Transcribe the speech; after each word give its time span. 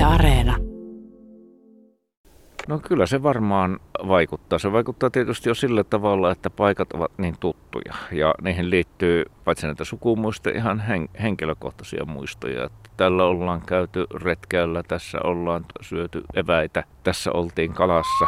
Yle 0.00 0.08
Areena. 0.08 0.56
No 2.68 2.78
kyllä 2.78 3.06
se 3.06 3.22
varmaan 3.22 3.80
vaikuttaa. 4.08 4.58
Se 4.58 4.72
vaikuttaa 4.72 5.10
tietysti 5.10 5.48
jo 5.48 5.54
sillä 5.54 5.84
tavalla, 5.84 6.30
että 6.30 6.50
paikat 6.50 6.92
ovat 6.92 7.12
niin 7.18 7.36
tuttuja 7.40 7.94
ja 8.12 8.34
niihin 8.42 8.70
liittyy 8.70 9.24
paitsi 9.44 9.66
näitä 9.66 9.84
sukumuistoja 9.84 10.56
ihan 10.56 10.80
hen- 10.88 11.20
henkilökohtaisia 11.22 12.04
muistoja. 12.04 12.64
Että 12.64 12.90
tällä 12.96 13.24
ollaan 13.24 13.62
käyty 13.66 14.06
retkeällä, 14.14 14.82
tässä 14.82 15.18
ollaan 15.24 15.64
syöty 15.80 16.22
eväitä, 16.34 16.84
tässä 17.04 17.32
oltiin 17.32 17.72
kalassa. 17.72 18.24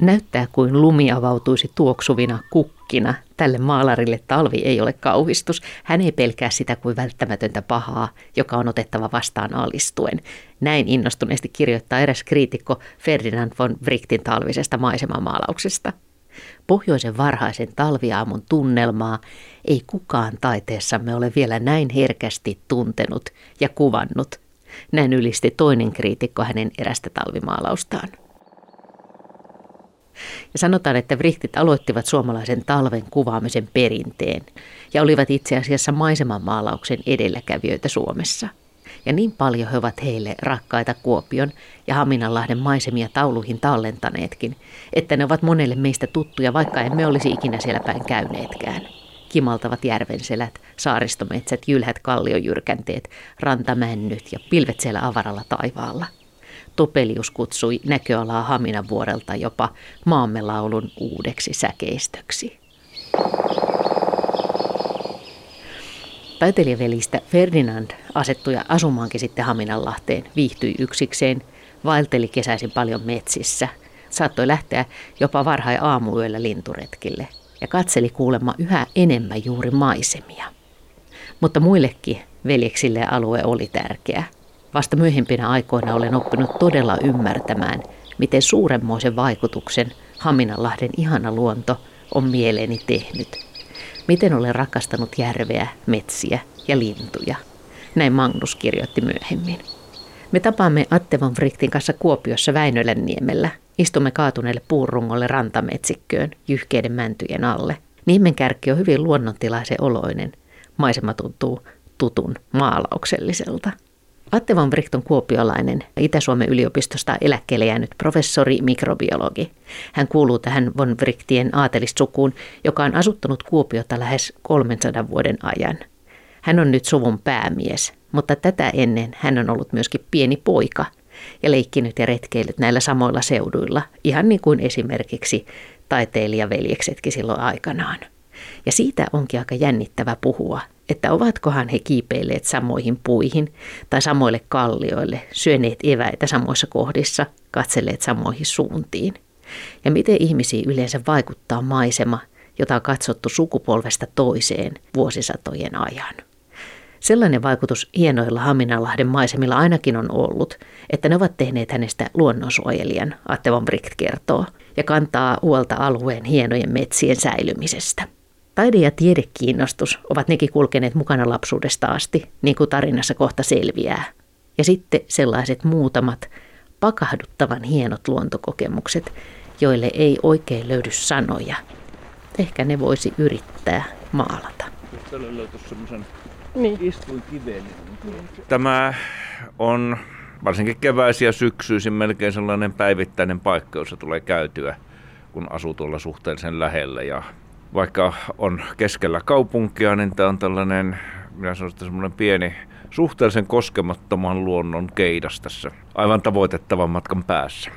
Näyttää 0.00 0.46
kuin 0.52 0.80
lumi 0.80 1.12
avautuisi 1.12 1.70
tuoksuvina 1.74 2.38
kukkina. 2.50 3.14
Tälle 3.36 3.58
maalarille 3.58 4.20
talvi 4.26 4.56
ei 4.56 4.80
ole 4.80 4.92
kauhistus. 4.92 5.62
Hän 5.84 6.00
ei 6.00 6.12
pelkää 6.12 6.50
sitä 6.50 6.76
kuin 6.76 6.96
välttämätöntä 6.96 7.62
pahaa, 7.62 8.08
joka 8.36 8.56
on 8.56 8.68
otettava 8.68 9.10
vastaan 9.12 9.54
alistuen. 9.54 10.20
Näin 10.60 10.88
innostuneesti 10.88 11.48
kirjoittaa 11.48 12.00
eräs 12.00 12.24
kriitikko 12.24 12.78
Ferdinand 12.98 13.52
von 13.58 13.76
Wrightin 13.82 14.22
talvisesta 14.22 14.78
maisemamaalauksesta. 14.78 15.92
Pohjoisen 16.66 17.16
varhaisen 17.16 17.68
talviaamun 17.76 18.42
tunnelmaa 18.48 19.18
ei 19.64 19.82
kukaan 19.86 20.32
taiteessamme 20.40 21.14
ole 21.14 21.32
vielä 21.36 21.58
näin 21.58 21.88
herkästi 21.90 22.58
tuntenut 22.68 23.24
ja 23.60 23.68
kuvannut. 23.68 24.40
Näin 24.92 25.12
ylisti 25.12 25.50
toinen 25.56 25.92
kriitikko 25.92 26.44
hänen 26.44 26.70
erästä 26.78 27.10
talvimaalaustaan. 27.10 28.08
Ja 30.52 30.58
sanotaan, 30.58 30.96
että 30.96 31.18
vrihtit 31.18 31.56
aloittivat 31.56 32.06
suomalaisen 32.06 32.64
talven 32.64 33.04
kuvaamisen 33.10 33.68
perinteen 33.72 34.42
ja 34.94 35.02
olivat 35.02 35.30
itse 35.30 35.56
asiassa 35.56 35.92
maisemanmaalauksen 35.92 36.98
edelläkävijöitä 37.06 37.88
Suomessa. 37.88 38.48
Ja 39.06 39.12
niin 39.12 39.32
paljon 39.32 39.70
he 39.70 39.78
ovat 39.78 40.02
heille 40.02 40.34
rakkaita 40.42 40.94
Kuopion 40.94 41.52
ja 41.86 41.94
Haminanlahden 41.94 42.58
maisemia 42.58 43.08
tauluihin 43.12 43.60
tallentaneetkin, 43.60 44.56
että 44.92 45.16
ne 45.16 45.24
ovat 45.24 45.42
monelle 45.42 45.74
meistä 45.74 46.06
tuttuja, 46.06 46.52
vaikka 46.52 46.80
emme 46.80 47.06
olisi 47.06 47.30
ikinä 47.30 47.60
siellä 47.60 47.80
päin 47.80 48.04
käyneetkään. 48.04 48.82
Kimaltavat 49.28 49.84
järvenselät, 49.84 50.60
saaristometsät, 50.76 51.68
jylhät 51.68 51.98
kalliojyrkänteet, 51.98 53.10
rantamännyt 53.40 54.32
ja 54.32 54.38
pilvet 54.50 54.80
siellä 54.80 55.06
avaralla 55.06 55.42
taivaalla– 55.48 56.06
Topelius 56.76 57.30
kutsui 57.30 57.80
näköalaa 57.86 58.42
Haminavuorelta 58.42 59.36
jopa 59.36 59.68
maamme 60.04 60.42
laulun 60.42 60.90
uudeksi 60.96 61.52
säkeistöksi. 61.52 62.60
Taiteilijavelistä 66.38 67.20
Ferdinand 67.26 67.90
asettui 68.14 68.54
asumaankin 68.68 69.20
sitten 69.20 69.44
Haminanlahteen, 69.44 70.24
viihtyi 70.36 70.74
yksikseen, 70.78 71.42
vaelteli 71.84 72.28
kesäisin 72.28 72.70
paljon 72.70 73.00
metsissä, 73.04 73.68
saattoi 74.10 74.46
lähteä 74.46 74.84
jopa 75.20 75.44
varhain 75.44 75.82
aamuyöllä 75.82 76.42
linturetkille 76.42 77.28
ja 77.60 77.68
katseli 77.68 78.10
kuulemma 78.10 78.54
yhä 78.58 78.86
enemmän 78.96 79.44
juuri 79.44 79.70
maisemia. 79.70 80.44
Mutta 81.40 81.60
muillekin 81.60 82.18
veljeksille 82.46 83.04
alue 83.10 83.44
oli 83.44 83.70
tärkeä– 83.72 84.24
Vasta 84.74 84.96
myöhempinä 84.96 85.48
aikoina 85.48 85.94
olen 85.94 86.14
oppinut 86.14 86.58
todella 86.58 86.96
ymmärtämään, 87.04 87.82
miten 88.18 88.42
suuremmoisen 88.42 89.16
vaikutuksen 89.16 89.92
Haminanlahden 90.18 90.90
ihana 90.96 91.32
luonto 91.32 91.80
on 92.14 92.24
mieleeni 92.24 92.80
tehnyt. 92.86 93.28
Miten 94.08 94.34
olen 94.34 94.54
rakastanut 94.54 95.18
järveä, 95.18 95.68
metsiä 95.86 96.38
ja 96.68 96.78
lintuja. 96.78 97.36
Näin 97.94 98.12
Magnus 98.12 98.56
kirjoitti 98.56 99.00
myöhemmin. 99.00 99.58
Me 100.32 100.40
tapaamme 100.40 100.86
Atte 100.90 101.20
von 101.20 101.34
Frichtin 101.34 101.70
kanssa 101.70 101.92
Kuopiossa 101.92 102.54
Väinölän 102.54 103.06
niemellä. 103.06 103.50
Istumme 103.78 104.10
kaatuneelle 104.10 104.62
puurungolle 104.68 105.26
rantametsikköön 105.26 106.30
jyhkeiden 106.48 106.92
mäntyjen 106.92 107.44
alle. 107.44 107.76
Niemen 108.06 108.34
kärki 108.34 108.70
on 108.72 108.78
hyvin 108.78 109.04
luonnontilaisen 109.04 109.80
oloinen. 109.80 110.32
Maisema 110.76 111.14
tuntuu 111.14 111.60
tutun 111.98 112.34
maalaukselliselta. 112.52 113.70
Atte 114.32 114.56
von 114.56 114.70
Bricht 114.70 114.94
on 114.94 115.02
kuopiolainen 115.02 115.84
Itä-Suomen 115.96 116.48
yliopistosta 116.48 117.16
eläkkeelle 117.20 117.66
jäänyt 117.66 117.90
professori 117.98 118.58
mikrobiologi. 118.62 119.50
Hän 119.92 120.08
kuuluu 120.08 120.38
tähän 120.38 120.72
von 120.76 120.96
Brichtien 120.96 121.56
aatelissukuun, 121.56 122.34
joka 122.64 122.84
on 122.84 122.94
asuttanut 122.94 123.42
Kuopiota 123.42 123.98
lähes 123.98 124.32
300 124.42 125.08
vuoden 125.08 125.38
ajan. 125.42 125.78
Hän 126.42 126.58
on 126.58 126.70
nyt 126.70 126.84
suvun 126.84 127.18
päämies, 127.18 127.92
mutta 128.12 128.36
tätä 128.36 128.70
ennen 128.74 129.16
hän 129.18 129.38
on 129.38 129.50
ollut 129.50 129.72
myöskin 129.72 130.04
pieni 130.10 130.36
poika 130.36 130.84
ja 131.42 131.50
leikkinyt 131.50 131.98
ja 131.98 132.06
retkeillyt 132.06 132.58
näillä 132.58 132.80
samoilla 132.80 133.22
seuduilla, 133.22 133.82
ihan 134.04 134.28
niin 134.28 134.40
kuin 134.40 134.60
esimerkiksi 134.60 135.46
taiteilijaveljeksetkin 135.88 137.12
silloin 137.12 137.40
aikanaan. 137.40 137.98
Ja 138.66 138.72
siitä 138.72 139.06
onkin 139.12 139.40
aika 139.40 139.54
jännittävä 139.54 140.16
puhua, 140.20 140.60
että 140.90 141.12
ovatkohan 141.12 141.68
he 141.68 141.78
kiipeilleet 141.78 142.44
samoihin 142.44 143.00
puihin 143.04 143.52
tai 143.90 144.02
samoille 144.02 144.40
kallioille, 144.48 145.22
syöneet 145.32 145.78
eväitä 145.82 146.26
samoissa 146.26 146.66
kohdissa, 146.66 147.26
katselleet 147.50 148.02
samoihin 148.02 148.46
suuntiin. 148.46 149.14
Ja 149.84 149.90
miten 149.90 150.16
ihmisiin 150.20 150.70
yleensä 150.70 151.00
vaikuttaa 151.06 151.62
maisema, 151.62 152.18
jota 152.58 152.74
on 152.74 152.82
katsottu 152.82 153.28
sukupolvesta 153.28 154.06
toiseen 154.14 154.74
vuosisatojen 154.96 155.74
ajan. 155.74 156.14
Sellainen 157.00 157.42
vaikutus 157.42 157.88
hienoilla 157.96 158.40
Haminanlahden 158.40 159.06
maisemilla 159.06 159.56
ainakin 159.56 159.96
on 159.96 160.10
ollut, 160.10 160.58
että 160.90 161.08
ne 161.08 161.16
ovat 161.16 161.36
tehneet 161.36 161.72
hänestä 161.72 162.10
luonnonsuojelijan, 162.14 163.14
Atte 163.28 163.52
von 163.52 163.64
Bricht 163.64 163.94
kertoo, 163.96 164.44
ja 164.76 164.82
kantaa 164.82 165.38
huolta 165.42 165.74
alueen 165.74 166.24
hienojen 166.24 166.72
metsien 166.72 167.16
säilymisestä. 167.16 168.19
Taide- 168.60 168.78
ja 168.78 168.90
tiedekiinnostus 168.90 169.98
ovat 170.10 170.28
nekin 170.28 170.52
kulkeneet 170.52 170.94
mukana 170.94 171.28
lapsuudesta 171.28 171.86
asti, 171.86 172.30
niin 172.42 172.56
kuin 172.56 172.70
tarinassa 172.70 173.14
kohta 173.14 173.42
selviää. 173.42 174.04
Ja 174.58 174.64
sitten 174.64 175.00
sellaiset 175.06 175.64
muutamat 175.64 176.30
pakahduttavan 176.80 177.62
hienot 177.62 178.08
luontokokemukset, 178.08 179.12
joille 179.60 179.90
ei 179.94 180.18
oikein 180.22 180.68
löydy 180.68 180.90
sanoja. 180.90 181.56
Ehkä 182.38 182.64
ne 182.64 182.78
voisi 182.78 183.14
yrittää 183.18 183.84
maalata. 184.12 184.64
Niin. 186.54 186.78
Tämä 188.48 188.94
on 189.58 189.96
varsinkin 190.44 190.76
keväisiä 190.80 191.28
ja 191.28 191.32
syksyisin 191.32 191.92
melkein 191.92 192.32
sellainen 192.32 192.72
päivittäinen 192.72 193.40
paikka, 193.40 193.78
jossa 193.78 193.96
tulee 193.96 194.20
käytyä, 194.20 194.76
kun 195.32 195.52
asuu 195.52 195.74
tuolla 195.74 195.98
suhteellisen 195.98 196.58
lähellä. 196.58 197.02
Ja 197.02 197.22
vaikka 197.74 198.12
on 198.38 198.62
keskellä 198.76 199.20
kaupunkia, 199.24 199.96
niin 199.96 200.16
tämä 200.16 200.28
on 200.28 200.38
tällainen, 200.38 200.98
minä 201.36 201.54
sanoisin, 201.54 201.78
semmoinen 201.78 202.12
pieni, 202.12 202.54
suhteellisen 202.90 203.46
koskemattoman 203.46 204.44
luonnon 204.44 204.88
keidas 204.94 205.40
tässä 205.40 205.70
aivan 205.94 206.22
tavoitettavan 206.22 206.90
matkan 206.90 207.24
päässä. 207.24 207.70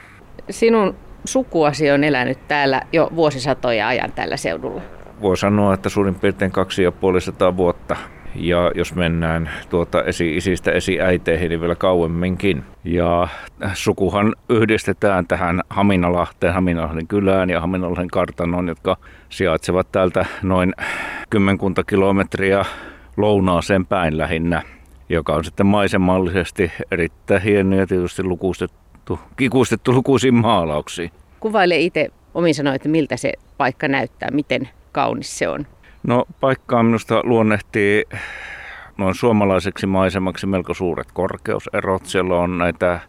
Sinun 0.49 0.95
sukuasi 1.25 1.91
on 1.91 2.03
elänyt 2.03 2.47
täällä 2.47 2.81
jo 2.93 3.09
vuosisatoja 3.15 3.87
ajan 3.87 4.11
tällä 4.11 4.37
seudulla. 4.37 4.81
Voi 5.21 5.37
sanoa, 5.37 5.73
että 5.73 5.89
suurin 5.89 6.15
piirtein 6.15 6.51
kaksi 6.51 6.83
ja 6.83 6.91
puolisataa 6.91 7.57
vuotta 7.57 7.95
ja 8.35 8.71
jos 8.75 8.95
mennään 8.95 9.49
tuota 9.69 10.03
esi-isistä 10.03 10.71
esi-äiteihin, 10.71 11.49
niin 11.49 11.61
vielä 11.61 11.75
kauemminkin. 11.75 12.63
Ja 12.83 13.27
sukuhan 13.73 14.35
yhdistetään 14.49 15.27
tähän 15.27 15.61
Haminalahteen, 15.69 16.53
Haminalahden 16.53 17.07
kylään 17.07 17.49
ja 17.49 17.61
Haminalahden 17.61 18.07
kartanoon, 18.07 18.67
jotka 18.67 18.97
sijaitsevat 19.29 19.91
täältä 19.91 20.25
noin 20.41 20.73
kymmenkunta 21.29 21.83
kilometriä 21.83 22.65
lounaaseen 23.17 23.85
päin 23.85 24.17
lähinnä, 24.17 24.61
joka 25.09 25.33
on 25.33 25.43
sitten 25.43 25.65
maisemallisesti 25.65 26.71
erittäin 26.91 27.41
hieno 27.41 27.75
ja 27.75 27.87
tietysti 27.87 28.23
lukustettu, 28.23 29.19
kikuistettu 29.37 29.93
lukuisiin 29.93 30.35
maalauksiin. 30.35 31.11
Kuvaile 31.39 31.77
itse 31.77 32.09
omin 32.33 32.55
sanoin, 32.55 32.75
että 32.75 32.89
miltä 32.89 33.17
se 33.17 33.33
paikka 33.57 33.87
näyttää, 33.87 34.29
miten 34.31 34.69
kaunis 34.91 35.37
se 35.37 35.47
on. 35.47 35.65
No 36.07 36.25
paikkaa 36.39 36.83
minusta 36.83 37.21
luonnehtii 37.23 38.03
noin 38.97 39.15
suomalaiseksi 39.15 39.87
maisemaksi 39.87 40.47
melko 40.47 40.73
suuret 40.73 41.11
korkeuserot. 41.11 42.05
Siellä 42.05 42.35
on 42.35 42.57
näitä 42.57 42.99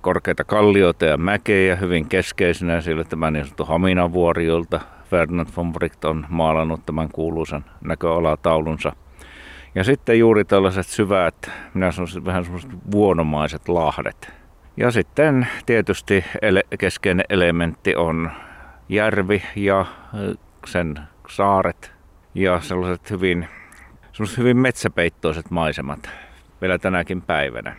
korkeita 0.00 0.44
kallioita 0.44 1.04
ja 1.04 1.16
mäkejä 1.16 1.76
hyvin 1.76 2.08
keskeisinä. 2.08 2.80
Siellä 2.80 3.04
tämä 3.04 3.30
niin 3.30 3.44
sanottu 3.44 3.64
Haminavuori, 3.64 4.46
jolta 4.46 4.80
Ferdinand 5.10 5.48
von 5.56 5.72
Bricht 5.72 6.04
on 6.04 6.26
maalannut 6.28 6.86
tämän 6.86 7.08
kuuluisan 7.12 7.64
näköalataulunsa. 7.80 8.92
Ja 9.74 9.84
sitten 9.84 10.18
juuri 10.18 10.44
tällaiset 10.44 10.86
syvät, 10.86 11.50
minä 11.74 11.92
sanoisin 11.92 12.24
vähän 12.24 12.44
semmoiset 12.44 12.70
vuonomaiset 12.90 13.68
lahdet. 13.68 14.32
Ja 14.76 14.90
sitten 14.90 15.46
tietysti 15.66 16.24
ele- 16.42 16.76
keskeinen 16.78 17.26
elementti 17.28 17.96
on 17.96 18.30
järvi 18.88 19.42
ja 19.56 19.86
Innoksen 20.68 21.08
saaret 21.28 21.97
ja 22.34 22.60
sellaiset 22.60 23.10
hyvin, 23.10 23.48
sellaiset 24.12 24.38
hyvin 24.38 24.56
metsäpeittoiset 24.56 25.50
maisemat 25.50 26.10
vielä 26.60 26.78
tänäkin 26.78 27.22
päivänä. 27.22 27.76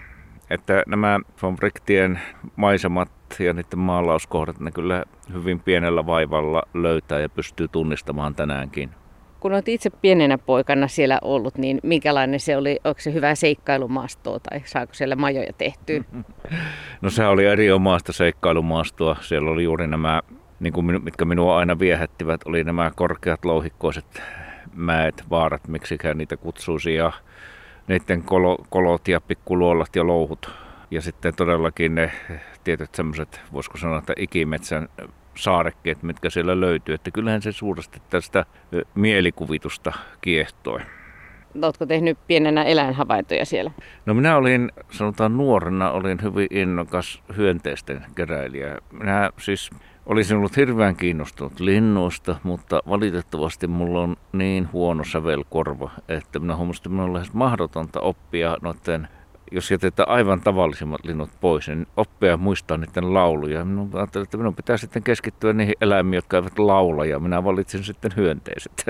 Että 0.49 0.83
nämä 0.87 1.19
von 1.41 1.55
Brichtien 1.55 2.19
maisemat 2.55 3.11
ja 3.39 3.53
niiden 3.53 3.79
maalauskohdat, 3.79 4.59
ne 4.59 4.71
kyllä 4.71 5.03
hyvin 5.33 5.59
pienellä 5.59 6.05
vaivalla 6.05 6.63
löytää 6.73 7.19
ja 7.19 7.29
pystyy 7.29 7.67
tunnistamaan 7.67 8.35
tänäänkin. 8.35 8.89
Kun 9.39 9.53
olet 9.53 9.67
itse 9.67 9.89
pienenä 9.89 10.37
poikana 10.37 10.87
siellä 10.87 11.19
ollut, 11.21 11.57
niin 11.57 11.79
minkälainen 11.83 12.39
se 12.39 12.57
oli? 12.57 12.79
Onko 12.83 12.99
se 13.01 13.13
hyvää 13.13 13.35
seikkailumaastoa 13.35 14.39
tai 14.39 14.61
saako 14.65 14.93
siellä 14.93 15.15
majoja 15.15 15.53
tehtyä? 15.57 16.03
No 17.01 17.09
se 17.09 17.25
oli 17.25 17.45
erinomaista 17.45 18.13
seikkailumaastoa. 18.13 19.17
Siellä 19.21 19.49
oli 19.49 19.63
juuri 19.63 19.87
nämä, 19.87 20.21
niin 20.59 20.73
kuin, 20.73 21.03
mitkä 21.03 21.25
minua 21.25 21.57
aina 21.57 21.79
viehättivät, 21.79 22.41
oli 22.45 22.63
nämä 22.63 22.91
korkeat 22.95 23.45
louhikkoiset 23.45 24.21
mäet, 24.75 25.23
vaarat, 25.29 25.67
miksikään 25.67 26.17
niitä 26.17 26.37
kutsuisi. 26.37 26.95
Ja 26.95 27.11
niiden 27.87 28.23
kolo, 28.23 28.57
kolot 28.69 29.07
ja 29.07 29.21
pikkuluolat 29.21 29.95
ja 29.95 30.07
louhut. 30.07 30.51
Ja 30.91 31.01
sitten 31.01 31.35
todellakin 31.35 31.95
ne 31.95 32.11
tietyt 32.63 32.95
semmoiset, 32.95 33.41
voisiko 33.53 33.77
sanoa, 33.77 33.97
että 33.97 34.13
ikimetsän 34.17 34.89
saarekkeet, 35.37 36.03
mitkä 36.03 36.29
siellä 36.29 36.59
löytyy. 36.59 36.95
Että 36.95 37.11
kyllähän 37.11 37.41
se 37.41 37.51
suuresti 37.51 38.01
tästä 38.09 38.45
mielikuvitusta 38.95 39.93
kiehtoi. 40.21 40.79
Oletko 41.61 41.85
tehnyt 41.85 42.17
pienenä 42.27 42.63
eläinhavaintoja 42.63 43.45
siellä? 43.45 43.71
No 44.05 44.13
minä 44.13 44.37
olin, 44.37 44.71
sanotaan 44.91 45.37
nuorena, 45.37 45.91
olin 45.91 46.19
hyvin 46.23 46.47
innokas 46.51 47.23
hyönteisten 47.37 48.05
keräilijä. 48.15 48.77
Minä 48.91 49.29
siis 49.37 49.69
olisin 50.09 50.37
ollut 50.37 50.57
hirveän 50.57 50.95
kiinnostunut 50.95 51.59
linnuista, 51.59 52.35
mutta 52.43 52.81
valitettavasti 52.89 53.67
mulla 53.67 54.01
on 54.01 54.15
niin 54.33 54.69
huono 54.73 55.03
sävelkorva, 55.03 55.91
että 56.07 56.39
minä 56.39 56.55
huomasin, 56.55 56.79
että 56.79 56.89
minulla 56.89 57.07
on 57.07 57.13
lähes 57.13 57.33
mahdotonta 57.33 57.99
oppia 58.01 58.57
noiden 58.61 59.07
jos 59.51 59.71
jätetään 59.71 60.09
aivan 60.09 60.41
tavallisimmat 60.41 61.05
linnut 61.05 61.29
pois, 61.41 61.67
niin 61.67 61.87
oppia 61.97 62.37
muistaa 62.37 62.77
niiden 62.77 63.13
lauluja. 63.13 63.65
Minun 63.65 63.89
ajattelin, 63.93 64.23
että 64.23 64.37
minun 64.37 64.55
pitää 64.55 64.77
sitten 64.77 65.03
keskittyä 65.03 65.53
niihin 65.53 65.75
eläimiin, 65.81 66.17
jotka 66.17 66.37
eivät 66.37 66.59
laula, 66.59 67.05
ja 67.05 67.19
minä 67.19 67.43
valitsin 67.43 67.83
sitten 67.83 68.11
hyönteiset. 68.15 68.85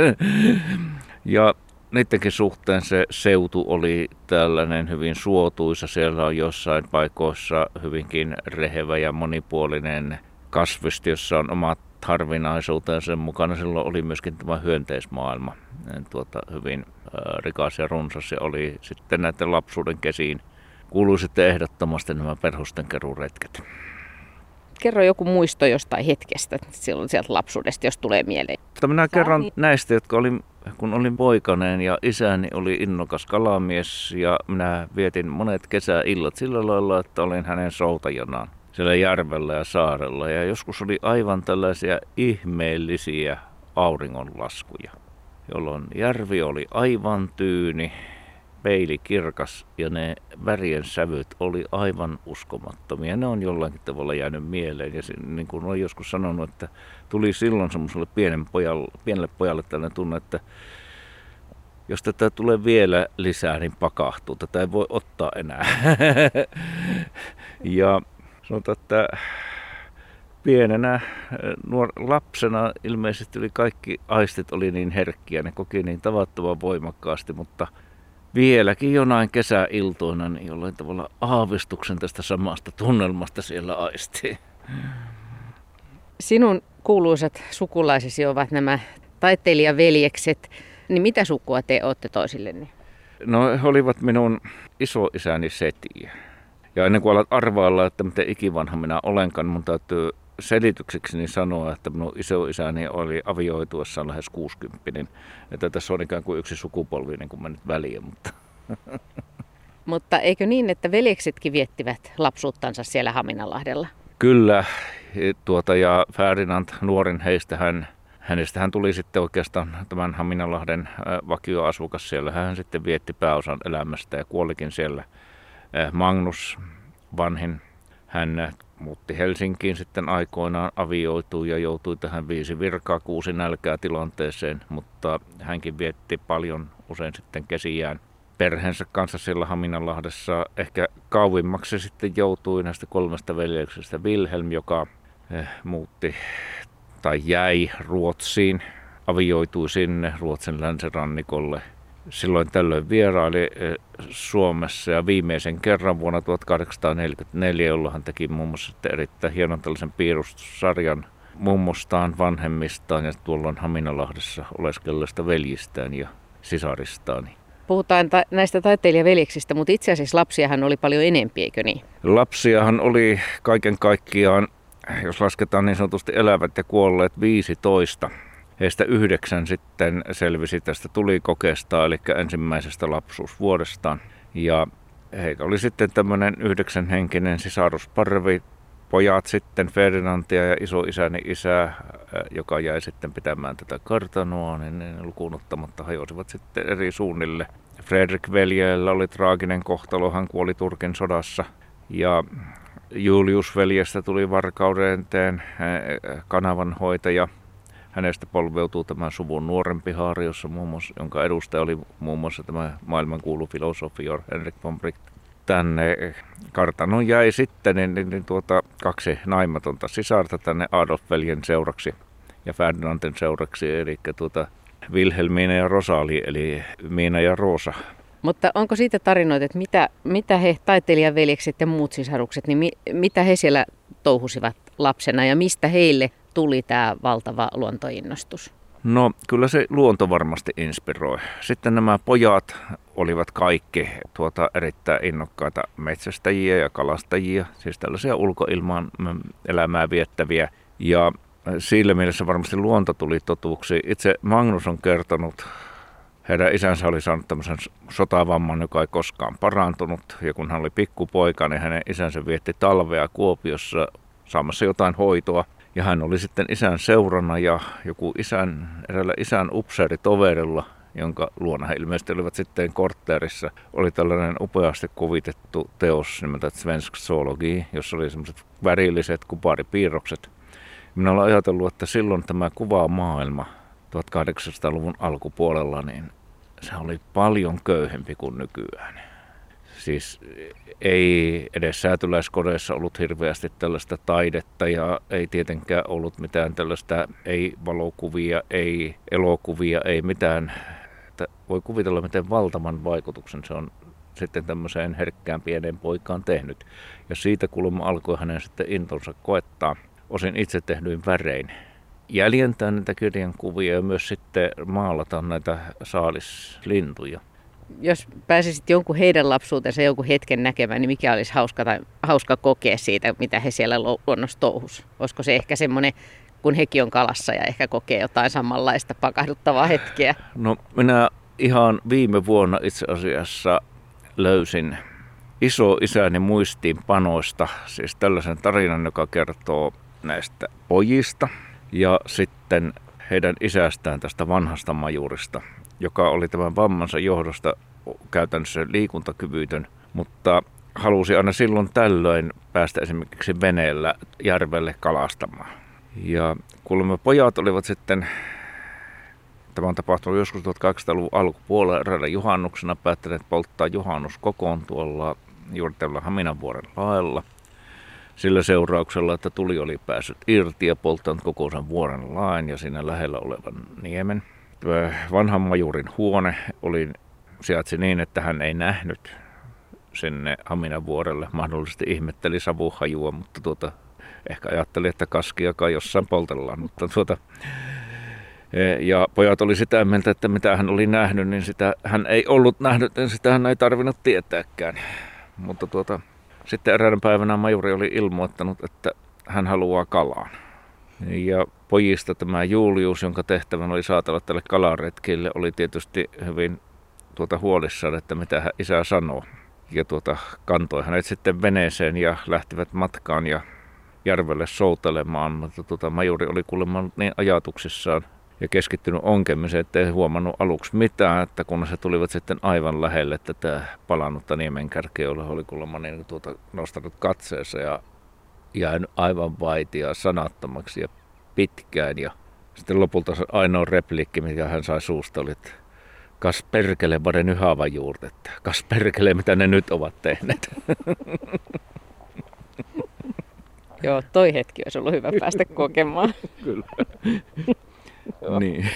ja 1.26 1.54
niidenkin 1.92 2.32
suhteen 2.32 2.82
se 2.82 3.06
seutu 3.10 3.66
oli 3.68 4.08
tällainen 4.28 4.90
hyvin 4.90 5.16
suotuisa. 5.16 5.88
Siellä 5.88 6.26
on 6.26 6.38
jossain 6.38 6.84
paikoissa 6.92 7.70
hyvinkin 7.84 8.36
rehevä 8.48 8.98
ja 8.98 9.12
monipuolinen 9.12 10.20
kasvisti, 10.50 11.10
jossa 11.10 11.40
on 11.40 11.52
omat 11.52 11.80
harvinaisuutensa 12.06 13.16
mukana. 13.16 13.56
Silloin 13.56 13.88
oli 13.88 14.02
myöskin 14.02 14.38
tämä 14.38 14.58
hyönteismaailma 14.58 15.56
tuota, 16.10 16.40
hyvin 16.52 16.86
rikas 17.40 17.80
ja 17.80 17.88
runsas 17.88 18.32
ja 18.32 18.38
oli 18.42 18.78
sitten 18.82 19.22
näiden 19.22 19.52
lapsuuden 19.52 19.98
kesiin 19.98 20.42
kuului 20.90 21.20
sitten 21.20 21.48
ehdottomasti 21.48 22.14
nämä 22.14 22.36
perhosten 22.36 22.86
keruuretket. 22.86 23.64
Kerro 24.82 25.04
joku 25.04 25.26
muisto 25.26 25.66
jostain 25.66 26.06
hetkestä 26.06 26.58
silloin 26.72 27.10
sieltä 27.10 27.34
lapsuudesta, 27.34 27.88
jos 27.88 27.98
tulee 27.98 28.24
mieleen. 28.24 28.58
Mutta 28.66 28.88
minä 28.88 29.08
kerron 29.08 29.42
niin. 29.42 29.54
näistä, 29.56 29.94
jotka 29.94 30.18
olin, 30.18 30.44
kun 30.78 30.94
olin 30.94 31.18
poikainen 31.18 31.82
ja 31.82 31.98
isäni 32.02 32.48
oli 32.54 32.76
innokas 32.76 33.26
kalamies 33.26 34.12
ja 34.18 34.40
minä 34.48 34.88
vietin 34.96 35.28
monet 35.28 35.68
kesäillat 35.68 36.36
sillä 36.36 36.68
lailla, 36.68 37.00
että 37.00 37.24
olin 37.24 37.46
hänen 37.46 37.72
soutajanaan 37.72 38.50
siellä 38.80 38.96
järvellä 38.96 39.54
ja 39.54 39.64
saarella. 39.64 40.30
Ja 40.30 40.44
joskus 40.44 40.82
oli 40.82 41.00
aivan 41.02 41.42
tällaisia 41.42 42.00
ihmeellisiä 42.18 43.38
auringonlaskuja, 43.76 44.92
jolloin 45.54 45.88
järvi 45.96 46.42
oli 46.42 46.66
aivan 46.72 47.30
tyyni, 47.36 47.92
peili 48.64 48.98
kirkas 48.98 49.66
ja 49.78 49.90
ne 49.90 50.16
värien 50.46 50.84
sävyt 50.84 51.28
oli 51.40 51.66
aivan 51.72 52.20
uskomattomia. 52.26 53.18
Ne 53.18 53.28
on 53.28 53.42
jollain 53.42 53.80
tavalla 53.86 54.14
jäänyt 54.14 54.48
mieleen 54.48 54.94
ja 54.94 55.02
niin 55.26 55.48
kuin 55.48 55.66
olen 55.66 55.82
joskus 55.82 56.12
sanonut, 56.12 56.50
että 56.50 56.70
tuli 57.10 57.34
silloin 57.34 57.72
semmoiselle 57.72 58.08
pienen 58.16 58.46
pojalle, 58.46 58.88
pienelle 59.06 59.30
pojalle 59.38 59.64
tällainen 59.64 59.96
tunne, 59.96 60.18
että 60.18 60.40
jos 61.88 62.04
tätä 62.04 62.30
tulee 62.30 62.64
vielä 62.64 63.08
lisää, 63.18 63.60
niin 63.60 63.74
pakahtuu. 63.80 64.36
Tätä 64.36 64.60
ei 64.60 64.72
voi 64.72 64.86
ottaa 64.90 65.32
enää. 65.36 65.66
ja 67.64 68.02
sanotaan, 68.50 68.78
että 68.82 69.08
pienenä 70.44 71.00
nuor- 71.68 72.10
lapsena 72.10 72.72
ilmeisesti 72.84 73.40
oli 73.40 73.50
kaikki 73.54 74.00
aistit 74.08 74.52
oli 74.52 74.72
niin 74.72 74.92
herkkiä, 74.92 75.44
ne 75.44 75.52
koki 75.52 75.84
niin 75.84 76.02
tavattoman 76.02 76.62
voimakkaasti, 76.62 77.34
mutta 77.34 77.68
vieläkin 78.36 78.94
jonain 78.94 79.30
kesäiltoina 79.32 80.30
niin 80.30 80.48
jollain 80.48 80.76
tavalla 80.76 81.10
aavistuksen 81.22 82.00
tästä 82.00 82.22
samasta 82.22 82.72
tunnelmasta 82.72 83.42
siellä 83.42 83.74
aistii. 83.74 84.38
Sinun 86.20 86.62
kuuluisat 86.84 87.44
sukulaisesi 87.52 88.26
ovat 88.26 88.52
nämä 88.52 88.80
taiteilijaveljekset. 89.20 90.50
Niin 90.90 91.02
mitä 91.02 91.26
sukua 91.26 91.62
te 91.62 91.84
olette 91.84 92.10
toisillenne? 92.10 92.68
No 93.26 93.58
he 93.58 93.68
olivat 93.68 94.02
minun 94.02 94.42
isoisäni 94.80 95.50
setiä. 95.50 96.12
Ja 96.76 96.86
ennen 96.86 97.02
kuin 97.02 97.12
alat 97.12 97.28
arvailla, 97.32 97.86
että 97.86 98.04
miten 98.04 98.30
ikivanha 98.30 98.78
minä 98.78 99.00
olenkaan, 99.04 99.48
mun 99.48 99.64
täytyy 99.64 100.10
selitykseksi 100.40 101.28
sanoa, 101.28 101.74
että 101.74 101.90
minun 101.90 102.12
isoisäni 102.16 102.88
oli 102.88 103.22
avioituessaan 103.26 104.08
lähes 104.08 104.30
60 104.30 105.06
että 105.52 105.70
tässä 105.70 105.94
on 105.94 106.02
ikään 106.02 106.24
kuin 106.24 106.40
yksi 106.40 106.56
sukupolvi 106.56 107.18
niin 107.18 107.30
kuin 107.30 107.44
mennyt 107.44 107.68
väliin. 107.68 108.04
Mutta. 108.04 108.34
mutta 109.86 110.20
eikö 110.20 110.46
niin, 110.46 110.70
että 110.70 110.92
veljeksetkin 110.92 111.54
viettivät 111.54 112.12
lapsuuttansa 112.18 112.84
siellä 112.84 113.12
Haminalahdella? 113.12 113.88
Kyllä, 114.20 114.64
tuota, 115.46 115.76
ja 115.76 116.06
Ferdinand 116.14 116.70
nuorin 116.82 117.20
heistä 117.20 117.58
hän 117.58 117.88
hänestä 118.20 118.60
hän 118.60 118.72
tuli 118.72 118.94
sitten 118.94 119.22
oikeastaan 119.22 119.78
tämän 119.90 120.14
Haminalahden 120.14 120.90
vakioasukas 121.28 122.10
siellä. 122.10 122.32
Hän 122.32 122.56
sitten 122.56 122.84
vietti 122.84 123.14
pääosan 123.14 123.58
elämästä 123.66 124.18
ja 124.18 124.26
kuolikin 124.26 124.72
siellä. 124.72 125.04
Magnus 125.92 126.58
vanhin, 127.18 127.62
hän 128.08 128.54
muutti 128.80 129.18
Helsinkiin 129.18 129.76
sitten 129.76 130.10
aikoinaan, 130.10 130.72
avioitui 130.76 131.50
ja 131.50 131.58
joutui 131.58 131.98
tähän 131.98 132.28
viisi 132.28 132.60
virkaa, 132.60 133.00
kuusi 133.00 133.34
nälkää 133.34 133.78
tilanteeseen, 133.78 134.62
mutta 134.70 135.20
hänkin 135.42 135.78
vietti 135.78 136.18
paljon 136.18 136.70
usein 136.90 137.14
sitten 137.16 137.48
kesiään 137.48 138.00
perheensä 138.38 138.86
kanssa 138.92 139.18
siellä 139.18 139.46
Haminanlahdessa. 139.46 140.46
Ehkä 140.58 140.88
kauimmaksi 141.10 141.80
sitten 141.80 142.14
joutui 142.16 142.64
näistä 142.64 142.86
kolmesta 142.86 143.36
veljeksestä 143.36 143.98
Wilhelm, 143.98 144.52
joka 144.52 144.88
eh, 145.32 145.48
muutti 145.64 146.16
tai 147.02 147.22
jäi 147.26 147.72
Ruotsiin, 147.80 148.62
avioitui 149.08 149.70
sinne 149.70 150.14
Ruotsin 150.20 150.62
länsirannikolle– 150.62 151.62
silloin 152.10 152.52
tällöin 152.52 152.90
vieraili 152.90 153.50
eh, 153.56 153.76
Suomessa 154.10 154.92
ja 154.92 155.06
viimeisen 155.06 155.62
kerran 155.62 156.00
vuonna 156.00 156.22
1844, 156.22 157.68
jolloin 157.68 157.94
hän 157.94 158.04
teki 158.04 158.28
muun 158.28 158.50
muassa 158.50 158.74
erittäin 158.94 159.34
hienon 159.34 159.62
tällaisen 159.62 159.92
piirustussarjan 159.92 161.06
mummostaan, 161.36 162.18
vanhemmistaan 162.18 163.06
ja 163.06 163.12
tuolloin 163.24 163.58
Haminalahdessa 163.58 164.46
oleskelleista 164.58 165.26
veljistään 165.26 165.94
ja 165.94 166.08
sisaristaan. 166.42 167.30
Puhutaan 167.68 168.10
ta- 168.10 168.24
näistä 168.32 168.62
taiteilijaveljeksistä, 168.62 169.54
mutta 169.54 169.72
itse 169.72 169.92
asiassa 169.92 170.18
lapsiahan 170.18 170.64
oli 170.64 170.78
paljon 170.78 171.04
enempi, 171.04 171.42
eikö 171.42 171.64
niin? 171.64 171.82
Lapsiahan 172.04 172.80
oli 172.80 173.20
kaiken 173.44 173.80
kaikkiaan, 173.80 174.48
jos 175.04 175.22
lasketaan 175.22 175.66
niin 175.66 175.76
sanotusti 175.76 176.12
elävät 176.16 176.58
ja 176.58 176.64
kuolleet 176.64 177.20
15 177.20 178.10
Heistä 178.60 178.84
yhdeksän 178.84 179.48
sitten 179.48 180.04
selvisi 180.12 180.62
tästä 180.62 180.90
tulikokeesta, 180.94 181.86
eli 181.86 182.00
ensimmäisestä 182.16 182.92
lapsuusvuodestaan. 182.92 184.02
Ja 184.34 184.68
heitä 185.18 185.44
oli 185.44 185.58
sitten 185.58 185.90
tämmöinen 185.94 186.36
yhdeksänhenkinen 186.40 187.40
sisarusparvi, 187.40 188.42
pojat 188.90 189.26
sitten 189.26 189.68
Ferdinandia 189.68 190.46
ja 190.46 190.56
isoisäni 190.60 191.20
isä, 191.26 191.74
joka 192.32 192.60
jäi 192.60 192.82
sitten 192.82 193.14
pitämään 193.14 193.58
tätä 193.58 193.80
kartanoa, 193.84 194.58
niin 194.58 195.04
lukuun 195.04 195.36
ottamatta 195.36 195.84
hajosivat 195.84 196.30
sitten 196.30 196.70
eri 196.70 196.92
suunnille. 196.92 197.48
Fredrik 197.84 198.32
veljellä 198.32 198.92
oli 198.92 199.08
traaginen 199.08 199.64
kohtalo, 199.64 200.12
hän 200.12 200.28
kuoli 200.28 200.54
Turkin 200.54 200.96
sodassa. 200.96 201.46
Ja 201.90 202.24
Julius 202.92 203.56
veljestä 203.56 204.02
tuli 204.02 204.30
varkauden 204.30 205.06
kanavanhoitaja– 206.28 207.28
hänestä 207.92 208.26
polveutuu 208.26 208.84
tämä 208.84 209.10
suvun 209.10 209.48
nuorempi 209.48 209.92
haari, 209.92 210.26
jossa 210.26 210.48
muun 210.48 210.70
muassa, 210.70 210.94
jonka 211.00 211.26
edustaja 211.26 211.62
oli 211.62 211.78
muun 212.00 212.20
muassa 212.20 212.44
tämä 212.44 212.78
maailmankuulu 212.86 213.48
filosofi 213.48 214.04
Henrik 214.32 214.56
von 214.64 214.80
Bricht. 214.80 215.02
Tänne 215.46 215.96
kartanon 216.52 217.08
jäi 217.08 217.32
sitten 217.32 217.76
niin, 217.76 217.94
niin, 217.94 218.10
niin 218.10 218.26
tuota, 218.26 218.62
kaksi 218.84 219.20
naimatonta 219.26 219.88
sisarta 219.88 220.38
tänne 220.38 220.66
Adolf 220.72 221.02
veljen 221.10 221.44
seuraksi. 221.44 221.96
ja 222.46 222.54
Ferdinandin 222.54 223.14
seuraksi, 223.18 223.76
eli 223.76 224.00
tuota 224.16 224.48
Wilhelmina 224.92 225.54
ja 225.54 225.68
Rosali, 225.68 226.24
eli 226.26 226.64
Miina 226.90 227.22
ja 227.22 227.36
Roosa. 227.36 227.74
Mutta 228.22 228.52
onko 228.56 228.76
siitä 228.76 229.00
tarinoita, 229.00 229.46
että 229.46 229.58
mitä, 229.58 229.90
mitä 230.04 230.38
he, 230.38 230.58
taiteilijaveljekset 230.66 231.56
ja 231.60 231.68
muut 231.68 231.92
sisarukset, 231.92 232.48
niin 232.48 232.58
mi, 232.58 232.72
mitä 232.94 233.24
he 233.24 233.36
siellä 233.36 233.66
touhusivat 234.04 234.56
lapsena 234.78 235.26
ja 235.26 235.36
mistä 235.36 235.68
heille 235.68 236.12
tuli 236.40 236.62
tämä 236.62 236.96
valtava 237.04 237.50
luontoinnostus? 237.54 238.54
No 238.84 239.12
kyllä 239.28 239.48
se 239.48 239.66
luonto 239.70 240.10
varmasti 240.10 240.52
inspiroi. 240.58 241.18
Sitten 241.42 241.76
nämä 241.76 242.00
pojat 242.06 242.56
olivat 242.96 243.32
kaikki 243.32 243.90
tuota 244.14 244.50
erittäin 244.54 245.06
innokkaita 245.06 245.62
metsästäjiä 245.78 246.58
ja 246.58 246.70
kalastajia, 246.70 247.46
siis 247.58 247.80
tällaisia 247.80 248.16
ulkoilman 248.16 248.92
elämää 249.48 249.90
viettäviä. 249.90 250.50
Ja 250.80 251.12
sillä 251.58 251.94
mielessä 251.94 252.28
varmasti 252.28 252.58
luonto 252.58 252.94
tuli 252.94 253.20
totuuksi. 253.26 253.80
Itse 253.86 254.16
Magnus 254.22 254.68
on 254.68 254.78
kertonut, 254.78 255.48
heidän 256.30 256.56
isänsä 256.56 256.88
oli 256.88 257.02
saanut 257.02 257.28
tämmöisen 257.28 257.58
sotavamman, 257.90 258.62
joka 258.62 258.82
ei 258.82 258.88
koskaan 258.88 259.38
parantunut. 259.40 260.18
Ja 260.22 260.34
kun 260.34 260.52
hän 260.52 260.60
oli 260.60 260.70
pikkupoika, 260.70 261.50
niin 261.50 261.62
hänen 261.62 261.82
isänsä 261.90 262.26
vietti 262.26 262.54
talvea 262.60 263.08
Kuopiossa 263.08 263.88
saamassa 264.26 264.66
jotain 264.66 264.96
hoitoa. 264.96 265.46
Ja 265.76 265.84
hän 265.84 266.02
oli 266.02 266.20
sitten 266.20 266.46
isän 266.50 266.80
seurana 266.80 267.38
ja 267.38 267.60
joku 267.86 268.14
isän, 268.18 268.70
eräällä 268.90 269.14
isän 269.18 269.50
upseeritoverilla, 269.54 270.66
jonka 270.96 271.28
luona 271.40 271.68
he 271.68 271.74
ilmeisesti 271.74 272.14
olivat 272.14 272.36
sitten 272.36 272.74
kortteerissa, 272.74 273.52
oli 273.74 273.92
tällainen 273.92 274.36
upeasti 274.42 274.88
kuvitettu 274.96 275.70
teos 275.80 276.22
nimeltä 276.22 276.50
Svensk 276.50 276.96
Zoologi, 276.96 277.68
jossa 277.74 277.98
oli 277.98 278.10
semmoiset 278.10 278.46
värilliset 278.64 279.26
kuparipiirrokset. 279.26 280.30
Minä 280.96 281.12
olen 281.12 281.26
ajatellut, 281.26 281.74
että 281.74 281.86
silloin 281.86 282.24
tämä 282.24 282.50
maailma 282.88 283.46
1800-luvun 283.96 284.94
alkupuolella, 285.00 285.82
niin 285.82 286.12
se 286.62 286.76
oli 286.76 287.00
paljon 287.14 287.60
köyhempi 287.64 288.16
kuin 288.16 288.38
nykyään. 288.38 289.09
Siis 289.80 290.20
ei 290.82 291.48
edes 291.54 291.82
säätyläiskodeissa 291.82 292.74
ollut 292.74 293.00
hirveästi 293.00 293.52
tällaista 293.60 293.98
taidetta 294.06 294.68
ja 294.68 295.00
ei 295.10 295.28
tietenkään 295.28 295.84
ollut 295.88 296.20
mitään 296.20 296.56
tällaista, 296.56 297.08
ei 297.26 297.54
valokuvia, 297.66 298.42
ei 298.52 298.96
elokuvia, 299.12 299.82
ei 299.86 300.02
mitään. 300.02 300.52
Että 301.08 301.26
voi 301.50 301.62
kuvitella, 301.62 302.02
miten 302.02 302.30
valtavan 302.30 302.84
vaikutuksen 302.84 303.42
se 303.44 303.54
on 303.54 303.72
sitten 304.16 304.46
tämmöiseen 304.46 304.94
herkkään 304.94 305.42
pieneen 305.42 305.78
poikaan 305.78 306.24
tehnyt. 306.24 306.66
Ja 307.10 307.16
siitä 307.16 307.48
kulma 307.48 307.86
alkoi 307.86 308.18
hänen 308.20 308.42
sitten 308.42 308.66
intonsa 308.70 309.14
koettaa 309.14 309.76
osin 310.10 310.36
itse 310.36 310.62
tehdyin 310.62 311.06
värein 311.06 311.52
jäljentää 312.10 312.72
näitä 312.72 312.96
kirjan 312.96 313.34
kuvia 313.38 313.74
ja 313.74 313.82
myös 313.82 314.08
sitten 314.08 314.52
maalata 314.66 315.22
näitä 315.22 315.60
saalislintuja 315.84 317.20
jos 317.82 318.08
pääsisit 318.28 318.70
jonkun 318.70 318.96
heidän 318.96 319.30
lapsuutensa 319.30 319.82
jonkun 319.82 320.06
hetken 320.06 320.44
näkemään, 320.44 320.82
niin 320.82 320.90
mikä 320.90 321.14
olisi 321.14 321.34
hauska, 321.34 321.66
tai, 321.66 321.80
hauska 322.04 322.38
kokea 322.38 322.78
siitä, 322.78 323.14
mitä 323.20 323.40
he 323.40 323.52
siellä 323.52 323.76
luonnossa 323.80 324.40
touhus? 324.40 324.86
Olisiko 325.00 325.24
se 325.24 325.36
ehkä 325.36 325.56
semmoinen, 325.56 325.94
kun 326.42 326.54
hekin 326.54 326.84
on 326.84 326.90
kalassa 326.90 327.34
ja 327.34 327.44
ehkä 327.44 327.68
kokee 327.68 328.00
jotain 328.00 328.30
samanlaista 328.30 328.96
pakahduttavaa 328.96 329.68
hetkeä? 329.68 330.16
No 330.36 330.58
minä 330.76 331.10
ihan 331.40 331.82
viime 331.90 332.26
vuonna 332.26 332.60
itse 332.64 332.86
asiassa 332.90 333.62
löysin 334.18 334.78
iso 335.42 335.78
isäni 335.82 336.20
muistiinpanoista, 336.20 337.48
siis 337.66 337.96
tällaisen 337.96 338.38
tarinan, 338.38 338.86
joka 338.86 339.08
kertoo 339.08 339.74
näistä 340.04 340.48
pojista 340.68 341.28
ja 341.72 342.00
sitten 342.06 342.74
heidän 343.10 343.36
isästään 343.42 344.00
tästä 344.00 344.28
vanhasta 344.28 344.74
majurista, 344.74 345.42
joka 345.80 346.10
oli 346.10 346.28
tämän 346.28 346.56
vammansa 346.56 347.00
johdosta 347.00 347.54
käytännössä 348.12 348.66
liikuntakyvytön, 348.70 349.68
mutta 349.94 350.44
halusi 350.76 351.16
aina 351.16 351.32
silloin 351.32 351.70
tällöin 351.74 352.34
päästä 352.54 352.82
esimerkiksi 352.82 353.42
veneellä 353.42 353.96
järvelle 354.24 354.76
kalastamaan. 354.80 355.50
Ja 356.04 356.36
kuulemma 356.64 356.98
pojat 356.98 357.38
olivat 357.38 357.66
sitten, 357.66 358.08
tämä 359.56 359.68
on 359.68 359.76
tapahtunut 359.76 360.20
joskus 360.20 360.42
1800-luvun 360.42 361.10
alkupuolella 361.12 362.08
juhannuksena, 362.08 362.76
päättäneet 362.76 363.22
polttaa 363.30 363.68
juhannus 363.68 364.18
kokoon 364.18 364.62
tuolla 364.68 365.16
juuri 365.54 365.74
tällä 365.80 366.00
Haminanvuoren 366.00 366.72
laella. 366.78 367.24
Sillä 368.16 368.44
seurauksella, 368.44 369.14
että 369.14 369.30
tuli 369.30 369.60
oli 369.60 369.78
päässyt 369.86 370.18
irti 370.28 370.66
ja 370.66 370.76
polttanut 370.76 371.24
koko 371.24 371.50
sen 371.50 371.70
vuoren 371.70 372.16
lain 372.16 372.50
ja 372.50 372.58
siinä 372.58 372.88
lähellä 372.88 373.20
olevan 373.20 373.54
niemen 373.82 374.24
vanhan 375.12 375.42
majurin 375.42 375.90
huone 375.98 376.36
oli, 376.62 376.90
sijaitsi 377.42 377.78
niin, 377.78 378.00
että 378.00 378.22
hän 378.22 378.42
ei 378.42 378.54
nähnyt 378.54 379.16
sinne 379.94 380.38
Haminan 380.46 380.86
vuorelle. 380.86 381.28
Mahdollisesti 381.32 381.86
ihmetteli 381.88 382.40
savuhajua, 382.40 383.12
mutta 383.12 383.42
tuota, 383.42 383.72
ehkä 384.30 384.50
ajatteli, 384.52 384.88
että 384.88 385.06
kaskiakaan 385.06 385.74
jossain 385.74 386.08
poltellaan. 386.08 386.60
Mutta 386.60 386.88
tuota, 386.88 387.18
e, 388.54 388.74
ja 388.74 389.08
pojat 389.16 389.42
oli 389.42 389.56
sitä 389.56 389.86
mieltä, 389.86 390.12
että 390.12 390.28
mitä 390.28 390.58
hän 390.58 390.70
oli 390.70 390.88
nähnyt, 390.88 391.28
niin 391.28 391.42
sitä 391.42 391.74
hän 391.84 392.08
ei 392.08 392.26
ollut 392.28 392.60
nähnyt, 392.60 392.96
niin 392.98 393.10
sitä 393.10 393.32
hän 393.32 393.46
ei 393.46 393.56
tarvinnut 393.56 394.04
tietääkään. 394.04 394.76
Mutta 395.38 395.68
tuota, 395.68 396.00
sitten 396.46 396.74
eräänä 396.74 396.98
päivänä 397.02 397.38
majuri 397.38 397.74
oli 397.74 397.90
ilmoittanut, 397.94 398.64
että 398.64 398.92
hän 399.28 399.48
haluaa 399.48 399.86
kalaan. 399.86 400.30
Ja 401.08 401.46
pojista 401.70 402.16
tämä 402.16 402.44
Julius, 402.44 403.04
jonka 403.04 403.24
tehtävän 403.24 403.72
oli 403.72 403.84
saatella 403.84 404.20
tälle 404.20 404.42
kalaretkille, 404.50 405.32
oli 405.36 405.52
tietysti 405.52 406.10
hyvin 406.26 406.60
tuota 407.16 407.38
huolissaan, 407.38 407.96
että 407.96 408.16
mitä 408.16 408.42
hän 408.42 408.52
isä 408.60 408.84
sanoo. 408.84 409.24
Ja 409.72 409.86
tuota, 409.86 410.18
kantoi 410.46 410.84
hänet 410.84 411.06
sitten 411.06 411.42
veneeseen 411.42 411.98
ja 411.98 412.18
lähtivät 412.28 412.74
matkaan 412.74 413.28
ja 413.28 413.42
järvelle 414.06 414.48
soutelemaan, 414.48 415.32
mutta 415.32 415.64
tuota, 415.64 415.90
majuri 415.90 416.26
oli 416.26 416.44
kuulemma 416.48 416.90
niin 416.96 417.14
ajatuksissaan 417.18 418.02
ja 418.42 418.48
keskittynyt 418.48 419.02
onkemiseen, 419.04 419.62
ettei 419.62 419.90
huomannut 419.90 420.36
aluksi 420.40 420.76
mitään, 420.76 421.24
että 421.24 421.44
kun 421.44 421.68
se 421.68 421.78
tulivat 421.78 422.12
sitten 422.12 422.40
aivan 422.42 422.82
lähelle 422.82 423.18
tätä 423.18 423.62
palannutta 423.88 424.36
niemenkärkeä, 424.36 425.06
jolle 425.06 425.24
oli 425.24 425.44
kuulemma 425.44 425.80
niin 425.80 426.06
tuota, 426.06 426.36
nostanut 426.54 426.94
katseessa 427.00 427.60
ja 427.60 427.80
jäänyt 428.54 428.90
aivan 428.96 429.40
vaitia 429.40 429.94
sanattomaksi 429.94 430.82
ja 430.82 430.88
pitkään. 431.40 431.98
Ja 431.98 432.12
sitten 432.56 432.80
lopulta 432.80 433.16
se 433.16 433.26
ainoa 433.32 433.66
repliikki, 433.66 434.22
mikä 434.22 434.48
hän 434.48 434.64
sai 434.64 434.82
suusta, 434.82 435.22
oli, 435.22 435.32
että 435.32 435.50
kas 436.20 436.44
perkele 436.52 437.04
vaden 437.04 437.30
yhävä 437.30 437.68
juurtetta. 437.68 438.32
Kas 438.44 438.64
perkele, 438.64 439.14
mitä 439.14 439.36
ne 439.36 439.48
nyt 439.48 439.70
ovat 439.70 440.02
tehneet. 440.02 440.50
Joo, 443.84 444.02
toi 444.12 444.34
hetki 444.34 444.62
olisi 444.66 444.78
ollut 444.78 444.94
hyvä 444.94 445.12
päästä 445.20 445.46
kokemaan. 445.62 446.14
Kyllä. 446.44 446.66
niin. 448.40 448.70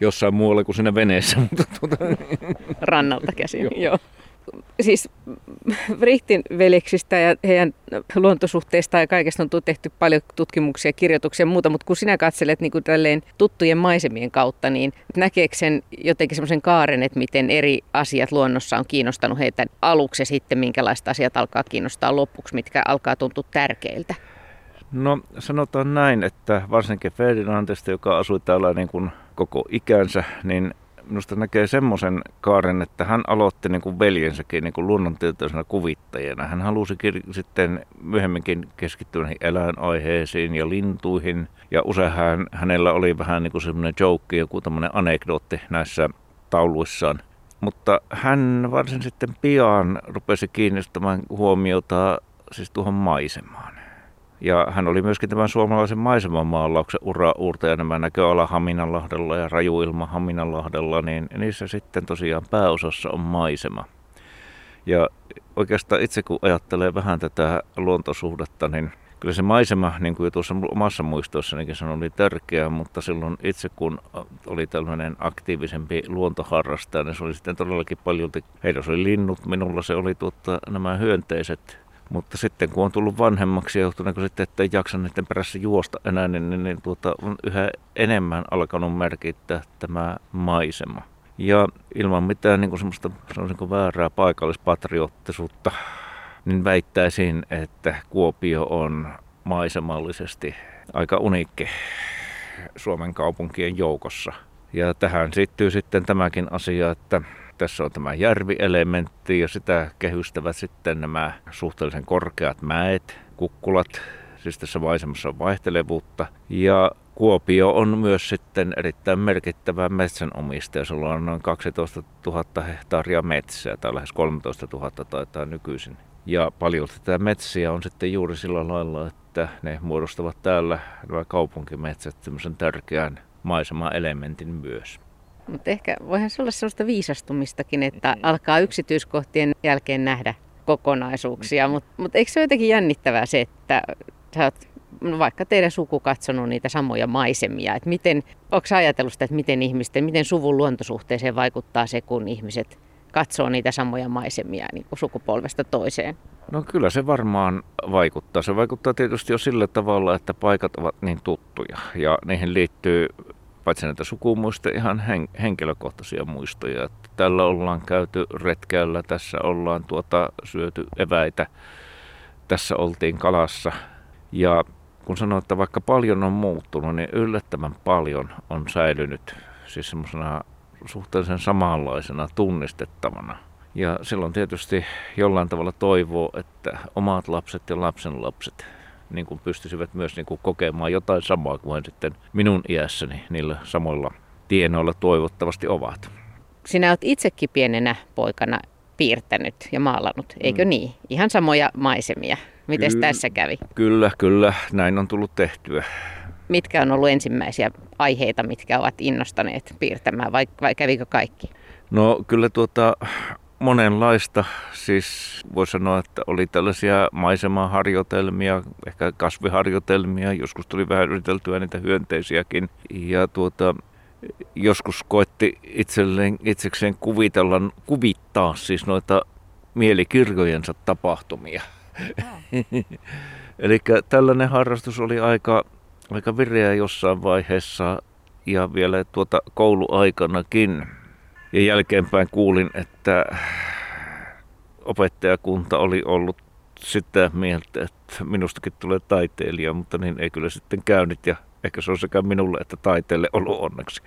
Jossain 0.00 0.34
muualla 0.34 0.64
kuin 0.64 0.76
siinä 0.76 0.94
veneessä. 0.94 1.38
Mutta 1.38 1.64
tuota... 1.80 1.96
Rannalta 2.80 3.32
käsin, 3.36 3.62
joo. 3.62 3.70
joo 3.76 3.98
siis 4.80 5.08
Vrihtin 6.00 6.42
veljeksistä 6.58 7.16
ja 7.16 7.36
heidän 7.44 7.74
luontosuhteista 8.14 8.98
ja 8.98 9.06
kaikesta 9.06 9.42
on 9.42 9.62
tehty 9.64 9.92
paljon 9.98 10.22
tutkimuksia, 10.36 10.92
kirjoituksia 10.92 11.42
ja 11.42 11.46
muuta, 11.46 11.70
mutta 11.70 11.86
kun 11.86 11.96
sinä 11.96 12.16
katselet 12.16 12.60
niin 12.60 12.72
kuin 12.72 12.84
tuttujen 13.38 13.78
maisemien 13.78 14.30
kautta, 14.30 14.70
niin 14.70 14.92
näkeekö 15.16 15.56
sen 15.56 15.82
jotenkin 15.98 16.36
semmoisen 16.36 16.62
kaaren, 16.62 17.02
että 17.02 17.18
miten 17.18 17.50
eri 17.50 17.78
asiat 17.92 18.32
luonnossa 18.32 18.78
on 18.78 18.84
kiinnostanut 18.88 19.38
heitä 19.38 19.66
aluksi 19.82 20.22
ja 20.22 20.26
sitten 20.26 20.58
minkälaiset 20.58 21.08
asiat 21.08 21.36
alkaa 21.36 21.64
kiinnostaa 21.64 22.16
lopuksi, 22.16 22.54
mitkä 22.54 22.82
alkaa 22.88 23.16
tuntua 23.16 23.44
tärkeiltä? 23.50 24.14
No 24.92 25.20
sanotaan 25.38 25.94
näin, 25.94 26.22
että 26.24 26.62
varsinkin 26.70 27.12
Ferdinandista, 27.12 27.90
joka 27.90 28.18
asui 28.18 28.40
täällä 28.40 28.74
niin 28.74 28.88
kuin 28.88 29.10
koko 29.34 29.64
ikänsä, 29.70 30.24
niin 30.44 30.74
minusta 31.08 31.36
näkee 31.36 31.66
semmoisen 31.66 32.20
kaaren, 32.40 32.82
että 32.82 33.04
hän 33.04 33.22
aloitti 33.26 33.68
niin 33.68 33.80
kuin 33.80 33.98
veljensäkin 33.98 34.64
niin 34.64 34.72
kuin 34.72 34.86
luonnontietoisena 34.86 35.64
kuvittajana. 35.64 36.46
Hän 36.46 36.62
halusi 36.62 36.94
kir- 36.94 37.32
sitten 37.32 37.86
myöhemminkin 38.02 38.68
keskittyä 38.76 39.22
näihin 39.22 39.38
eläinaiheisiin 39.40 40.54
ja 40.54 40.68
lintuihin. 40.68 41.48
Ja 41.70 41.82
usein 41.84 42.12
hän, 42.12 42.46
hänellä 42.52 42.92
oli 42.92 43.18
vähän 43.18 43.42
niin 43.42 43.52
kuin 43.52 43.62
semmoinen 43.62 43.94
joke, 44.00 44.36
joku 44.36 44.60
tämmöinen 44.60 44.90
anekdootti 44.92 45.60
näissä 45.70 46.08
tauluissaan. 46.50 47.20
Mutta 47.60 48.00
hän 48.10 48.68
varsin 48.70 49.02
sitten 49.02 49.28
pian 49.40 49.98
rupesi 50.06 50.48
kiinnistämään 50.48 51.22
huomiota 51.28 52.18
siis 52.52 52.70
tuohon 52.70 52.94
maisemaan. 52.94 53.77
Ja 54.40 54.66
hän 54.70 54.88
oli 54.88 55.02
myöskin 55.02 55.28
tämän 55.28 55.48
suomalaisen 55.48 55.98
maisemanmaalauksen 55.98 57.00
ura-uurtaja, 57.02 57.76
nämä 57.76 57.98
näköala 57.98 58.46
Haminanlahdella 58.46 59.36
ja 59.36 59.48
rajuilma 59.48 60.06
Haminanlahdella, 60.06 61.02
niin 61.02 61.28
niissä 61.36 61.66
sitten 61.66 62.06
tosiaan 62.06 62.42
pääosassa 62.50 63.10
on 63.10 63.20
maisema. 63.20 63.84
Ja 64.86 65.08
oikeastaan 65.56 66.02
itse 66.02 66.22
kun 66.22 66.38
ajattelee 66.42 66.94
vähän 66.94 67.18
tätä 67.18 67.62
luontosuhdetta, 67.76 68.68
niin 68.68 68.92
kyllä 69.20 69.34
se 69.34 69.42
maisema, 69.42 69.94
niin 70.00 70.14
kuin 70.14 70.32
tuossa 70.32 70.54
omassa 70.70 71.02
muistoissanikin 71.02 71.74
sanoin, 71.74 71.98
oli 71.98 72.10
tärkeä, 72.10 72.68
mutta 72.68 73.00
silloin 73.00 73.36
itse 73.42 73.68
kun 73.68 73.98
oli 74.46 74.66
tällainen 74.66 75.16
aktiivisempi 75.18 76.02
luontoharrastaja, 76.08 77.04
niin 77.04 77.14
se 77.14 77.24
oli 77.24 77.34
sitten 77.34 77.56
todellakin 77.56 77.98
paljon, 78.04 78.30
heidän 78.64 78.82
oli 78.88 79.04
linnut, 79.04 79.46
minulla 79.46 79.82
se 79.82 79.94
oli 79.94 80.14
tuota, 80.14 80.58
nämä 80.70 80.96
hyönteiset, 80.96 81.87
mutta 82.10 82.36
sitten 82.38 82.70
kun 82.70 82.84
on 82.84 82.92
tullut 82.92 83.18
vanhemmaksi 83.18 83.78
ja 83.78 83.82
johtuneeko 83.82 84.20
sitten, 84.20 84.44
että 84.44 84.62
ei 84.62 84.68
jaksa 84.72 84.98
niiden 84.98 85.26
perässä 85.26 85.58
juosta 85.58 86.00
enää, 86.04 86.28
niin, 86.28 86.50
niin, 86.50 86.62
niin 86.62 86.82
tuota, 86.82 87.14
on 87.22 87.36
yhä 87.46 87.70
enemmän 87.96 88.44
alkanut 88.50 88.96
merkittää 88.96 89.62
tämä 89.78 90.16
maisema. 90.32 91.02
Ja 91.38 91.68
ilman 91.94 92.22
mitään 92.24 92.60
niin 92.60 92.70
kuin 92.70 92.78
semmoista 92.78 93.10
sanoisinko 93.34 93.70
väärää 93.70 94.10
paikallispatriottisuutta, 94.10 95.70
niin 96.44 96.64
väittäisin, 96.64 97.46
että 97.50 97.96
Kuopio 98.10 98.62
on 98.70 99.08
maisemallisesti 99.44 100.54
aika 100.92 101.16
uniikki 101.16 101.68
Suomen 102.76 103.14
kaupunkien 103.14 103.78
joukossa. 103.78 104.32
Ja 104.72 104.94
tähän 104.94 105.32
sittyy 105.32 105.70
sitten 105.70 106.06
tämäkin 106.06 106.46
asia, 106.50 106.90
että 106.90 107.22
tässä 107.58 107.84
on 107.84 107.90
tämä 107.90 108.14
järvielementti 108.14 109.40
ja 109.40 109.48
sitä 109.48 109.90
kehystävät 109.98 110.56
sitten 110.56 111.00
nämä 111.00 111.32
suhteellisen 111.50 112.04
korkeat 112.04 112.62
mäet, 112.62 113.18
kukkulat, 113.36 114.00
siis 114.36 114.58
tässä 114.58 114.78
maisemassa 114.78 115.28
on 115.28 115.38
vaihtelevuutta. 115.38 116.26
Ja 116.48 116.90
Kuopio 117.18 117.70
on 117.70 117.98
myös 117.98 118.28
sitten 118.28 118.74
erittäin 118.76 119.18
merkittävä 119.18 119.88
metsänomistaja. 119.88 120.84
Sulla 120.84 121.14
on 121.14 121.26
noin 121.26 121.42
12 121.42 122.02
000 122.26 122.62
hehtaaria 122.62 123.22
metsää, 123.22 123.76
tai 123.76 123.94
lähes 123.94 124.12
13 124.12 124.68
000 124.72 124.90
taitaa 124.90 125.44
nykyisin. 125.44 125.96
Ja 126.26 126.50
paljon 126.58 126.88
tätä 126.88 127.18
metsiä 127.18 127.72
on 127.72 127.82
sitten 127.82 128.12
juuri 128.12 128.36
sillä 128.36 128.68
lailla, 128.68 129.06
että 129.06 129.48
ne 129.62 129.78
muodostavat 129.82 130.42
täällä 130.42 130.78
nämä 131.08 131.24
kaupunkimetsät 131.24 132.22
semmoisen 132.22 132.56
tärkeän 132.56 133.18
maisema-elementin 133.42 134.48
myös. 134.48 135.00
Mutta 135.48 135.70
ehkä 135.70 135.96
voihan 136.08 136.30
se 136.30 136.42
olla 136.42 136.50
sellaista 136.50 136.86
viisastumistakin, 136.86 137.82
että 137.82 138.16
alkaa 138.22 138.58
yksityiskohtien 138.58 139.52
jälkeen 139.62 140.04
nähdä 140.04 140.34
kokonaisuuksia. 140.66 141.68
Mutta 141.68 141.90
mut 141.96 142.16
eikö 142.16 142.30
se 142.30 142.40
ole 142.40 142.44
jotenkin 142.44 142.68
jännittävää 142.68 143.26
se, 143.26 143.40
että 143.40 143.82
sä 144.34 144.44
oot 144.44 144.68
no 145.00 145.18
vaikka 145.18 145.44
teidän 145.44 145.70
suku 145.70 146.00
katsonut 146.00 146.48
niitä 146.48 146.68
samoja 146.68 147.06
maisemia. 147.06 147.74
Että 147.74 147.88
miten, 147.88 148.22
onko 148.52 148.66
ajatellut 148.76 149.12
sitä, 149.12 149.24
että 149.24 149.34
miten 149.34 149.62
ihmisten, 149.62 150.04
miten 150.04 150.24
suvun 150.24 150.56
luontosuhteeseen 150.56 151.34
vaikuttaa 151.36 151.86
se, 151.86 152.00
kun 152.00 152.28
ihmiset 152.28 152.78
katsoo 153.12 153.48
niitä 153.48 153.72
samoja 153.72 154.08
maisemia 154.08 154.66
niin 154.72 154.84
kuin 154.88 154.98
sukupolvesta 154.98 155.64
toiseen? 155.64 156.16
No 156.52 156.62
kyllä 156.62 156.90
se 156.90 157.06
varmaan 157.06 157.62
vaikuttaa. 157.90 158.42
Se 158.42 158.56
vaikuttaa 158.56 158.94
tietysti 158.94 159.32
jo 159.32 159.38
sillä 159.38 159.66
tavalla, 159.66 160.14
että 160.14 160.34
paikat 160.34 160.76
ovat 160.76 160.94
niin 161.00 161.18
tuttuja 161.24 161.78
ja 161.94 162.18
niihin 162.26 162.54
liittyy 162.54 163.06
paitsi 163.68 163.86
näitä 163.86 164.04
sukumuistoja, 164.04 164.76
ihan 164.76 165.00
hen, 165.00 165.28
henkilökohtaisia 165.42 166.24
muistoja. 166.24 166.84
Että 166.84 167.08
tällä 167.16 167.44
ollaan 167.44 167.80
käyty 167.80 168.26
retkeällä, 168.34 169.02
tässä 169.02 169.38
ollaan 169.42 169.84
tuota, 169.84 170.32
syöty 170.44 170.86
eväitä, 170.96 171.46
tässä 172.48 172.76
oltiin 172.76 173.18
kalassa. 173.18 173.72
Ja 174.32 174.64
kun 175.04 175.16
sanoo, 175.16 175.38
että 175.38 175.56
vaikka 175.56 175.80
paljon 175.80 176.22
on 176.22 176.32
muuttunut, 176.32 176.96
niin 176.96 177.08
yllättävän 177.12 177.74
paljon 177.84 178.30
on 178.50 178.68
säilynyt 178.68 179.36
siis 179.66 179.90
semmoisena 179.90 180.40
suhteellisen 180.86 181.38
samanlaisena 181.38 182.28
tunnistettavana. 182.34 183.36
Ja 183.74 183.98
silloin 184.02 184.32
tietysti 184.32 184.84
jollain 185.16 185.48
tavalla 185.48 185.72
toivoo, 185.72 186.30
että 186.34 186.78
omat 186.96 187.28
lapset 187.28 187.62
ja 187.70 187.80
lapsen 187.80 188.22
lapset 188.22 188.77
niin 189.10 189.26
kuin 189.26 189.40
pystyisivät 189.44 189.94
myös 189.94 190.16
niin 190.16 190.26
kuin 190.26 190.40
kokemaan 190.42 190.92
jotain 190.92 191.22
samaa 191.22 191.58
kuin 191.58 191.84
sitten 191.84 192.12
minun 192.32 192.62
iässäni 192.68 193.24
niillä 193.30 193.56
samoilla 193.64 194.14
tienoilla 194.48 194.94
toivottavasti 194.94 195.68
ovat. 195.68 196.10
Sinä 196.66 196.88
olet 196.88 197.00
itsekin 197.02 197.50
pienenä 197.52 197.96
poikana 198.14 198.58
piirtänyt 198.96 199.54
ja 199.72 199.80
maalannut, 199.80 200.34
eikö 200.40 200.64
mm. 200.64 200.68
niin? 200.68 200.90
Ihan 201.08 201.30
samoja 201.30 201.70
maisemia. 201.76 202.36
Miten 202.66 202.92
Ky- 202.92 203.00
tässä 203.00 203.30
kävi? 203.30 203.58
Kyllä, 203.74 204.10
kyllä. 204.18 204.54
Näin 204.72 204.98
on 204.98 205.08
tullut 205.08 205.34
tehtyä. 205.34 205.84
Mitkä 206.48 206.82
on 206.82 206.92
ollut 206.92 207.08
ensimmäisiä 207.08 207.70
aiheita, 207.98 208.42
mitkä 208.42 208.78
ovat 208.78 208.94
innostaneet 208.98 209.74
piirtämään 209.78 210.32
vai, 210.32 210.46
vai 210.60 210.74
kävikö 210.74 211.06
kaikki? 211.06 211.50
No 211.90 212.24
kyllä 212.26 212.48
tuota, 212.48 212.96
monenlaista. 213.58 214.44
Siis 214.72 215.40
voi 215.54 215.66
sanoa, 215.66 215.98
että 215.98 216.22
oli 216.26 216.46
tällaisia 216.46 217.08
maisemaharjoitelmia, 217.12 218.62
ehkä 218.86 219.12
kasviharjoitelmia. 219.12 220.32
Joskus 220.32 220.66
tuli 220.66 220.88
vähän 220.88 221.08
yriteltyä 221.08 221.58
niitä 221.58 221.78
hyönteisiäkin. 221.78 222.68
Ja 222.90 223.28
tuota, 223.28 223.74
joskus 224.54 225.04
koetti 225.08 225.58
itselleen, 225.62 226.38
itsekseen 226.44 226.96
kuvitella, 227.00 227.60
kuvittaa 227.86 228.54
siis 228.54 228.86
noita 228.86 229.22
mielikirjojensa 229.74 230.74
tapahtumia. 230.74 231.62
Eli 233.58 233.78
tällainen 234.08 234.48
harrastus 234.48 235.00
oli 235.00 235.20
aika, 235.20 235.64
aika 236.10 236.36
vireä 236.36 236.74
jossain 236.74 237.22
vaiheessa 237.22 238.02
ja 238.46 238.74
vielä 238.74 239.04
tuota 239.04 239.38
kouluaikanakin. 239.54 240.86
Ja 241.52 241.60
jälkeenpäin 241.60 242.28
kuulin, 242.30 242.70
että 242.74 243.24
opettajakunta 244.84 245.78
oli 245.78 246.02
ollut 246.04 246.42
sitä 246.80 247.30
mieltä, 247.34 247.82
että 247.82 248.24
minustakin 248.24 248.72
tulee 248.80 249.00
taiteilija, 249.00 249.72
mutta 249.72 249.98
niin 249.98 250.20
ei 250.20 250.30
kyllä 250.30 250.50
sitten 250.50 250.82
käynyt 250.84 251.26
ja 251.26 251.36
ehkä 251.64 251.80
se 251.80 251.90
on 251.90 251.98
sekä 251.98 252.22
minulle 252.22 252.58
että 252.60 252.76
taiteelle 252.76 253.28
ollut 253.32 253.60
onneksi. 253.60 254.02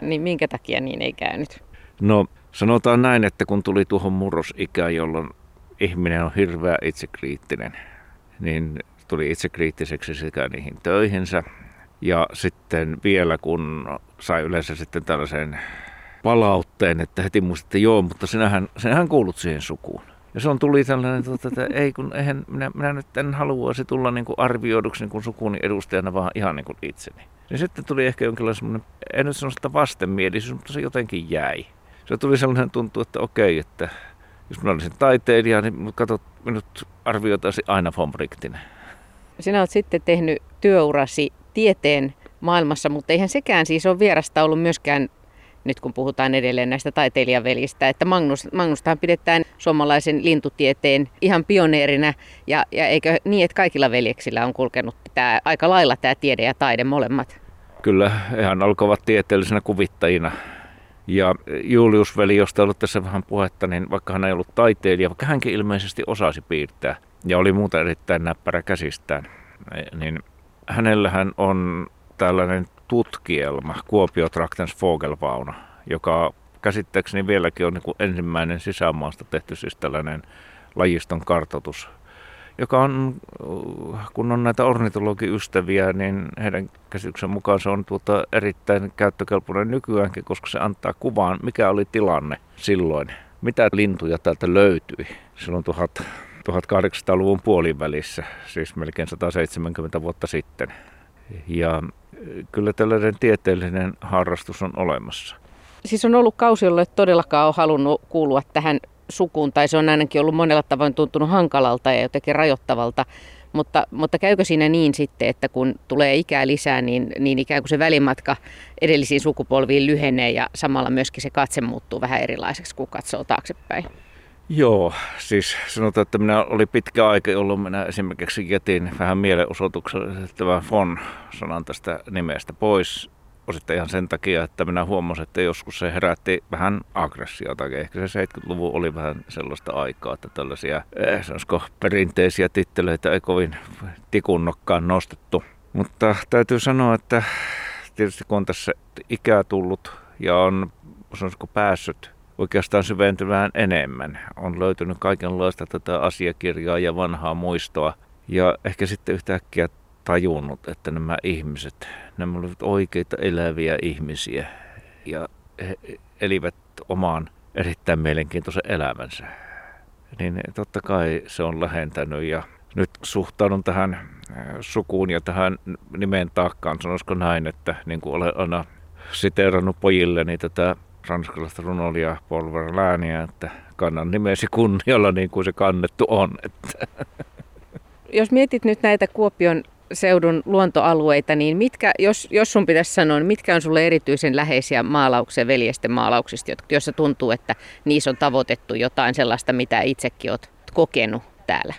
Niin 0.00 0.22
minkä 0.22 0.48
takia 0.48 0.80
niin 0.80 1.02
ei 1.02 1.12
käynyt? 1.12 1.64
No 2.00 2.26
sanotaan 2.52 3.02
näin, 3.02 3.24
että 3.24 3.44
kun 3.44 3.62
tuli 3.62 3.84
tuohon 3.84 4.12
murrosikään, 4.12 4.94
jolloin 4.94 5.28
ihminen 5.80 6.24
on 6.24 6.34
hirveä 6.34 6.76
itsekriittinen, 6.82 7.72
niin 8.40 8.78
tuli 9.08 9.30
itsekriittiseksi 9.30 10.14
sekä 10.14 10.48
niihin 10.48 10.76
töihinsä 10.82 11.42
ja 12.00 12.26
sitten 12.32 12.96
vielä 13.04 13.38
kun 13.38 13.86
sai 14.18 14.42
yleensä 14.42 14.76
sitten 14.76 15.04
tällaisen 15.04 15.60
palautteen, 16.22 17.00
että 17.00 17.22
heti 17.22 17.40
muistin, 17.40 17.66
että 17.66 17.78
joo, 17.78 18.02
mutta 18.02 18.26
sinähän, 18.26 18.68
sinähän 18.76 19.08
kuulut 19.08 19.36
siihen 19.36 19.60
sukuun. 19.60 20.02
Ja 20.34 20.40
se 20.40 20.48
on 20.48 20.58
tuli 20.58 20.84
tällainen, 20.84 21.24
tuota, 21.24 21.48
että 21.48 21.66
ei 21.74 21.92
kun 21.92 22.16
eihän, 22.16 22.44
minä, 22.48 22.70
minä 22.74 22.92
nyt 22.92 23.16
en 23.16 23.34
haluaisi 23.34 23.84
tulla 23.84 24.10
niin 24.10 24.24
kuin 24.24 24.38
arvioiduksi 24.38 25.02
niin 25.02 25.10
kuin 25.10 25.24
sukuni 25.24 25.58
edustajana, 25.62 26.12
vaan 26.12 26.30
ihan 26.34 26.56
niin 26.56 26.64
kuin 26.64 26.76
itseni. 26.82 27.22
Ja 27.50 27.58
sitten 27.58 27.84
tuli 27.84 28.06
ehkä 28.06 28.24
jonkinlainen 28.24 28.54
semmoinen, 28.54 28.82
en 29.12 29.26
nyt 29.26 29.36
sano 29.36 29.50
sitä 29.50 29.72
vastenmielisyys, 29.72 30.54
mutta 30.54 30.72
se 30.72 30.80
jotenkin 30.80 31.30
jäi. 31.30 31.66
Se 32.04 32.16
tuli 32.16 32.38
sellainen 32.38 32.70
tuntu, 32.70 33.00
että 33.00 33.20
okei, 33.20 33.58
että 33.58 33.88
jos 34.50 34.62
minä 34.62 34.72
olisin 34.72 34.92
taiteilija, 34.98 35.60
niin 35.60 35.92
katsot, 35.94 36.22
minut 36.44 36.88
arvioitaisiin 37.04 37.64
aina 37.68 37.90
Fombriktinen. 37.90 38.60
Sinä 39.40 39.58
olet 39.58 39.70
sitten 39.70 40.02
tehnyt 40.04 40.42
työurasi 40.60 41.32
tieteen 41.54 42.14
maailmassa, 42.40 42.88
mutta 42.88 43.12
eihän 43.12 43.28
sekään 43.28 43.66
siis 43.66 43.86
ole 43.86 43.98
vierasta 43.98 44.44
ollut 44.44 44.62
myöskään 44.62 45.08
nyt 45.64 45.80
kun 45.80 45.92
puhutaan 45.92 46.34
edelleen 46.34 46.70
näistä 46.70 46.92
taiteilijavelistä, 46.92 47.88
että 47.88 48.04
Magnus, 48.04 48.48
Magnustahan 48.52 48.98
pidetään 48.98 49.42
suomalaisen 49.58 50.24
lintutieteen 50.24 51.08
ihan 51.20 51.44
pioneerinä, 51.44 52.14
ja, 52.46 52.64
ja 52.72 52.86
eikö 52.86 53.16
niin, 53.24 53.44
että 53.44 53.54
kaikilla 53.54 53.90
veljeksillä 53.90 54.46
on 54.46 54.52
kulkenut 54.52 54.96
tämä, 55.14 55.40
aika 55.44 55.70
lailla 55.70 55.96
tämä 55.96 56.14
tiede 56.14 56.42
ja 56.42 56.54
taide 56.54 56.84
molemmat? 56.84 57.40
Kyllä, 57.82 58.10
ihan 58.38 58.62
alkoivat 58.62 59.02
tieteellisenä 59.04 59.60
kuvittajina. 59.60 60.32
Ja 61.06 61.34
Julius-veli, 61.62 62.36
josta 62.36 62.62
ollut 62.62 62.78
tässä 62.78 63.04
vähän 63.04 63.22
puhetta, 63.22 63.66
niin 63.66 63.90
vaikka 63.90 64.12
hän 64.12 64.24
ei 64.24 64.32
ollut 64.32 64.54
taiteilija, 64.54 65.08
vaikka 65.08 65.26
hänkin 65.26 65.52
ilmeisesti 65.52 66.02
osasi 66.06 66.40
piirtää 66.40 66.96
ja 67.26 67.38
oli 67.38 67.52
muuta 67.52 67.80
erittäin 67.80 68.24
näppärä 68.24 68.62
käsistään, 68.62 69.28
niin 69.94 70.18
hänellähän 70.68 71.32
on 71.36 71.86
tällainen 72.18 72.66
tutkielma, 72.92 73.74
Kuopio 73.86 74.28
Traktens 74.28 74.82
Vogelvauna, 74.82 75.54
joka 75.90 76.32
käsittääkseni 76.62 77.26
vieläkin 77.26 77.66
on 77.66 77.74
niin 77.74 77.94
ensimmäinen 77.98 78.60
sisämaasta 78.60 79.24
tehty 79.24 79.56
siis 79.56 79.76
tällainen 79.76 80.22
lajiston 80.74 81.20
kartoitus, 81.20 81.88
joka 82.58 82.82
on, 82.82 83.14
kun 84.14 84.32
on 84.32 84.44
näitä 84.44 84.64
ornitologiystäviä, 84.64 85.92
niin 85.92 86.28
heidän 86.42 86.70
käsityksen 86.90 87.30
mukaan 87.30 87.60
se 87.60 87.70
on 87.70 87.84
tuota 87.84 88.24
erittäin 88.32 88.92
käyttökelpoinen 88.96 89.70
nykyäänkin, 89.70 90.24
koska 90.24 90.46
se 90.46 90.58
antaa 90.58 90.94
kuvaan, 91.00 91.38
mikä 91.42 91.70
oli 91.70 91.84
tilanne 91.92 92.36
silloin, 92.56 93.08
mitä 93.42 93.68
lintuja 93.72 94.18
täältä 94.18 94.54
löytyi 94.54 95.06
silloin 95.36 95.64
1800-luvun 96.50 97.40
puolivälissä, 97.44 98.24
siis 98.46 98.76
melkein 98.76 99.08
170 99.08 100.02
vuotta 100.02 100.26
sitten. 100.26 100.72
Ja 101.46 101.82
kyllä 102.52 102.72
tällainen 102.72 103.14
tieteellinen 103.20 103.92
harrastus 104.00 104.62
on 104.62 104.72
olemassa. 104.76 105.36
Siis 105.84 106.04
on 106.04 106.14
ollut 106.14 106.34
kausi, 106.36 106.64
jolle 106.64 106.86
todellakaan 106.86 107.46
ole 107.46 107.54
halunnut 107.56 108.00
kuulua 108.08 108.42
tähän 108.52 108.80
sukuun, 109.08 109.52
tai 109.52 109.68
se 109.68 109.76
on 109.76 109.88
ainakin 109.88 110.20
ollut 110.20 110.34
monella 110.34 110.62
tavoin 110.62 110.94
tuntunut 110.94 111.30
hankalalta 111.30 111.92
ja 111.92 112.02
jotenkin 112.02 112.34
rajoittavalta. 112.34 113.06
Mutta, 113.52 113.86
mutta 113.90 114.18
käykö 114.18 114.44
siinä 114.44 114.68
niin 114.68 114.94
sitten, 114.94 115.28
että 115.28 115.48
kun 115.48 115.74
tulee 115.88 116.16
ikää 116.16 116.46
lisää, 116.46 116.82
niin, 116.82 117.12
niin 117.18 117.38
ikään 117.38 117.62
kuin 117.62 117.68
se 117.68 117.78
välimatka 117.78 118.36
edellisiin 118.80 119.20
sukupolviin 119.20 119.86
lyhenee 119.86 120.30
ja 120.30 120.46
samalla 120.54 120.90
myöskin 120.90 121.22
se 121.22 121.30
katse 121.30 121.60
muuttuu 121.60 122.00
vähän 122.00 122.20
erilaiseksi, 122.20 122.76
kun 122.76 122.88
katsoo 122.88 123.24
taaksepäin? 123.24 123.84
Joo, 124.48 124.92
siis 125.18 125.56
sanotaan, 125.68 126.02
että 126.02 126.18
minä 126.18 126.44
oli 126.44 126.66
pitkä 126.66 127.08
aika, 127.08 127.30
jolloin 127.30 127.60
minä 127.60 127.84
esimerkiksi 127.84 128.50
jätin 128.50 128.90
vähän 128.98 129.18
mielenosoituksellisesti 129.18 130.36
tämän 130.36 130.62
Fon-sanan 130.62 131.64
tästä 131.64 132.00
nimestä 132.10 132.52
pois. 132.52 133.10
Osittain 133.46 133.76
ihan 133.76 133.88
sen 133.88 134.08
takia, 134.08 134.44
että 134.44 134.64
minä 134.64 134.84
huomasin, 134.84 135.22
että 135.22 135.42
joskus 135.42 135.78
se 135.78 135.92
herätti 135.92 136.44
vähän 136.50 136.80
aggressiota. 136.94 137.66
Ehkä 137.66 138.06
se 138.06 138.24
70-luvun 138.24 138.70
oli 138.72 138.94
vähän 138.94 139.24
sellaista 139.28 139.72
aikaa, 139.72 140.14
että 140.14 140.28
tällaisia 140.34 140.82
eh, 140.96 141.24
sanoisiko, 141.24 141.62
perinteisiä 141.80 142.48
titteleitä 142.48 143.12
ei 143.12 143.20
kovin 143.20 143.56
tikunnokkaan 144.10 144.88
nostettu. 144.88 145.44
Mutta 145.72 146.14
täytyy 146.30 146.60
sanoa, 146.60 146.94
että 146.94 147.22
tietysti 147.94 148.24
kun 148.28 148.36
on 148.36 148.46
tässä 148.46 148.72
ikää 149.08 149.44
tullut 149.44 149.92
ja 150.18 150.36
on 150.36 150.72
päässyt 151.54 152.11
oikeastaan 152.38 152.84
syventymään 152.84 153.50
enemmän. 153.54 154.18
On 154.36 154.60
löytynyt 154.60 154.96
kaikenlaista 155.00 155.66
tätä 155.66 156.00
asiakirjaa 156.00 156.78
ja 156.78 156.96
vanhaa 156.96 157.34
muistoa. 157.34 157.94
Ja 158.28 158.58
ehkä 158.64 158.86
sitten 158.86 159.14
yhtäkkiä 159.14 159.68
tajunnut, 160.04 160.68
että 160.68 160.90
nämä 160.90 161.16
ihmiset, 161.22 161.88
nämä 162.16 162.38
olivat 162.38 162.62
oikeita 162.62 163.16
eläviä 163.20 163.78
ihmisiä 163.82 164.46
ja 165.06 165.28
he 165.60 165.76
elivät 166.20 166.54
omaan 166.88 167.28
erittäin 167.54 167.98
mielenkiintoisen 167.98 168.62
elämänsä. 168.68 169.24
Niin 170.18 170.40
totta 170.54 170.80
kai 170.80 171.22
se 171.26 171.42
on 171.42 171.60
lähentänyt 171.60 172.22
ja 172.22 172.42
nyt 172.74 172.90
suhtaudun 173.02 173.64
tähän 173.64 173.94
äh, 173.94 174.46
sukuun 174.60 175.10
ja 175.10 175.20
tähän 175.20 175.58
nimen 175.96 176.30
taakkaan, 176.34 176.76
sanoisiko 176.82 177.14
näin, 177.14 177.46
että 177.46 177.74
niin 177.86 178.00
kuin 178.00 178.14
olen 178.14 178.36
aina 178.36 178.64
siteerannut 179.12 179.76
pojilleni 179.80 180.38
tätä 180.38 180.76
ranskalaista 181.08 181.62
runolia 181.62 182.16
Paul 182.28 182.52
Verlainea, 182.52 183.22
että 183.22 183.50
kannan 183.76 184.10
nimesi 184.10 184.46
kunnialla 184.50 185.12
niin 185.12 185.30
kuin 185.30 185.44
se 185.44 185.52
kannettu 185.52 186.04
on. 186.08 186.30
Että. 186.42 186.86
Jos 188.12 188.30
mietit 188.30 188.64
nyt 188.64 188.82
näitä 188.82 189.06
Kuopion 189.06 189.62
seudun 189.92 190.42
luontoalueita, 190.46 191.34
niin 191.34 191.56
mitkä, 191.56 191.92
jos, 191.98 192.28
jos 192.30 192.52
sun 192.52 192.66
pitäisi 192.66 192.94
sanoa, 192.94 193.18
niin 193.18 193.26
mitkä 193.26 193.54
on 193.54 193.62
sulle 193.62 193.86
erityisen 193.86 194.36
läheisiä 194.36 194.82
maalauksia 194.82 195.46
veljesten 195.46 195.90
maalauksista, 195.90 196.52
joissa 196.70 196.92
tuntuu, 196.92 197.30
että 197.30 197.54
niissä 197.84 198.10
on 198.10 198.16
tavoitettu 198.16 198.74
jotain 198.74 199.14
sellaista, 199.14 199.52
mitä 199.52 199.80
itsekin 199.80 200.30
olet 200.30 200.50
kokenut 200.74 201.22
täällä? 201.46 201.74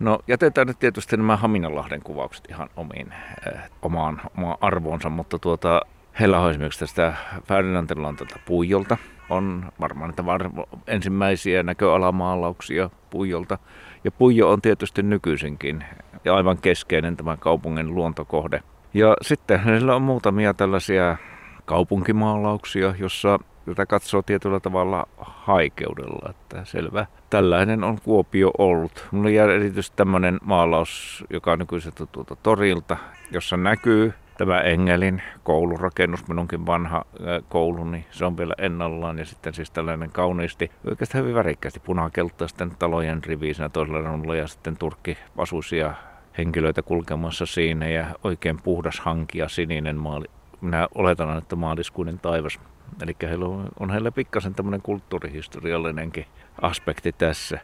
No 0.00 0.18
jätetään 0.28 0.66
nyt 0.66 0.78
tietysti 0.78 1.16
nämä 1.16 1.36
Haminanlahden 1.36 2.02
kuvaukset 2.02 2.44
ihan 2.50 2.70
omiin, 2.76 3.12
äh, 3.12 3.70
omaan, 3.82 4.20
omaan 4.38 4.58
arvoonsa, 4.60 5.10
mutta 5.10 5.38
tuota, 5.38 5.80
Heillä 6.20 6.40
on 6.40 6.50
esimerkiksi 6.50 6.80
tästä 6.80 7.14
Ferdinandilantalta 7.48 8.38
Puijolta. 8.44 8.96
On 9.30 9.72
varmaan 9.80 10.10
niitä 10.10 10.26
var- 10.26 10.50
ensimmäisiä 10.86 11.62
näköalamaalauksia 11.62 12.90
Puijolta. 13.10 13.58
Ja 14.04 14.10
Puijo 14.10 14.50
on 14.50 14.62
tietysti 14.62 15.02
nykyisinkin 15.02 15.84
ja 16.24 16.34
aivan 16.34 16.58
keskeinen 16.58 17.16
tämä 17.16 17.36
kaupungin 17.36 17.94
luontokohde. 17.94 18.62
Ja 18.94 19.16
sitten 19.22 19.60
heillä 19.64 19.96
on 19.96 20.02
muutamia 20.02 20.54
tällaisia 20.54 21.16
kaupunkimaalauksia, 21.64 22.94
jossa 22.98 23.38
jota 23.66 23.86
katsoo 23.86 24.22
tietyllä 24.22 24.60
tavalla 24.60 25.08
haikeudella, 25.18 26.30
että 26.30 26.64
selvä. 26.64 27.06
Tällainen 27.30 27.84
on 27.84 27.98
Kuopio 28.04 28.50
ollut. 28.58 29.08
Mulla 29.10 29.30
jää 29.30 29.52
erityisesti 29.52 29.96
tämmöinen 29.96 30.38
maalaus, 30.44 31.24
joka 31.30 31.52
on 31.52 31.58
nykyisin 31.58 31.92
tuolta 32.12 32.36
torilta, 32.36 32.96
jossa 33.30 33.56
näkyy 33.56 34.12
tämä 34.42 34.60
Engelin 34.60 35.22
koulurakennus, 35.42 36.28
minunkin 36.28 36.66
vanha 36.66 37.04
kouluni, 37.48 38.06
se 38.10 38.24
on 38.24 38.36
vielä 38.36 38.54
ennallaan 38.58 39.18
ja 39.18 39.24
sitten 39.24 39.54
siis 39.54 39.70
tällainen 39.70 40.10
kauniisti, 40.10 40.70
oikeastaan 40.90 41.22
hyvin 41.22 41.34
värikkäästi 41.34 41.80
punakeltaisten 41.80 42.70
talojen 42.78 43.24
rivi 43.24 43.52
toisella 43.72 44.00
rannalla 44.00 44.34
ja 44.34 44.46
sitten 44.46 44.76
turkkivasuisia 44.76 45.94
henkilöitä 46.38 46.82
kulkemassa 46.82 47.46
siinä 47.46 47.88
ja 47.88 48.06
oikein 48.24 48.62
puhdas 48.62 49.00
hanki 49.00 49.38
ja 49.38 49.48
sininen 49.48 49.96
maali. 49.96 50.26
Minä 50.60 50.88
oletan, 50.94 51.38
että 51.38 51.56
maaliskuinen 51.56 52.18
taivas. 52.18 52.60
Eli 53.02 53.16
heillä 53.22 53.44
on, 53.44 53.68
on 53.80 53.90
heillä 53.90 54.12
pikkasen 54.12 54.54
tämmöinen 54.54 54.82
kulttuurihistoriallinenkin 54.82 56.26
aspekti 56.62 57.12
tässä. 57.12 57.58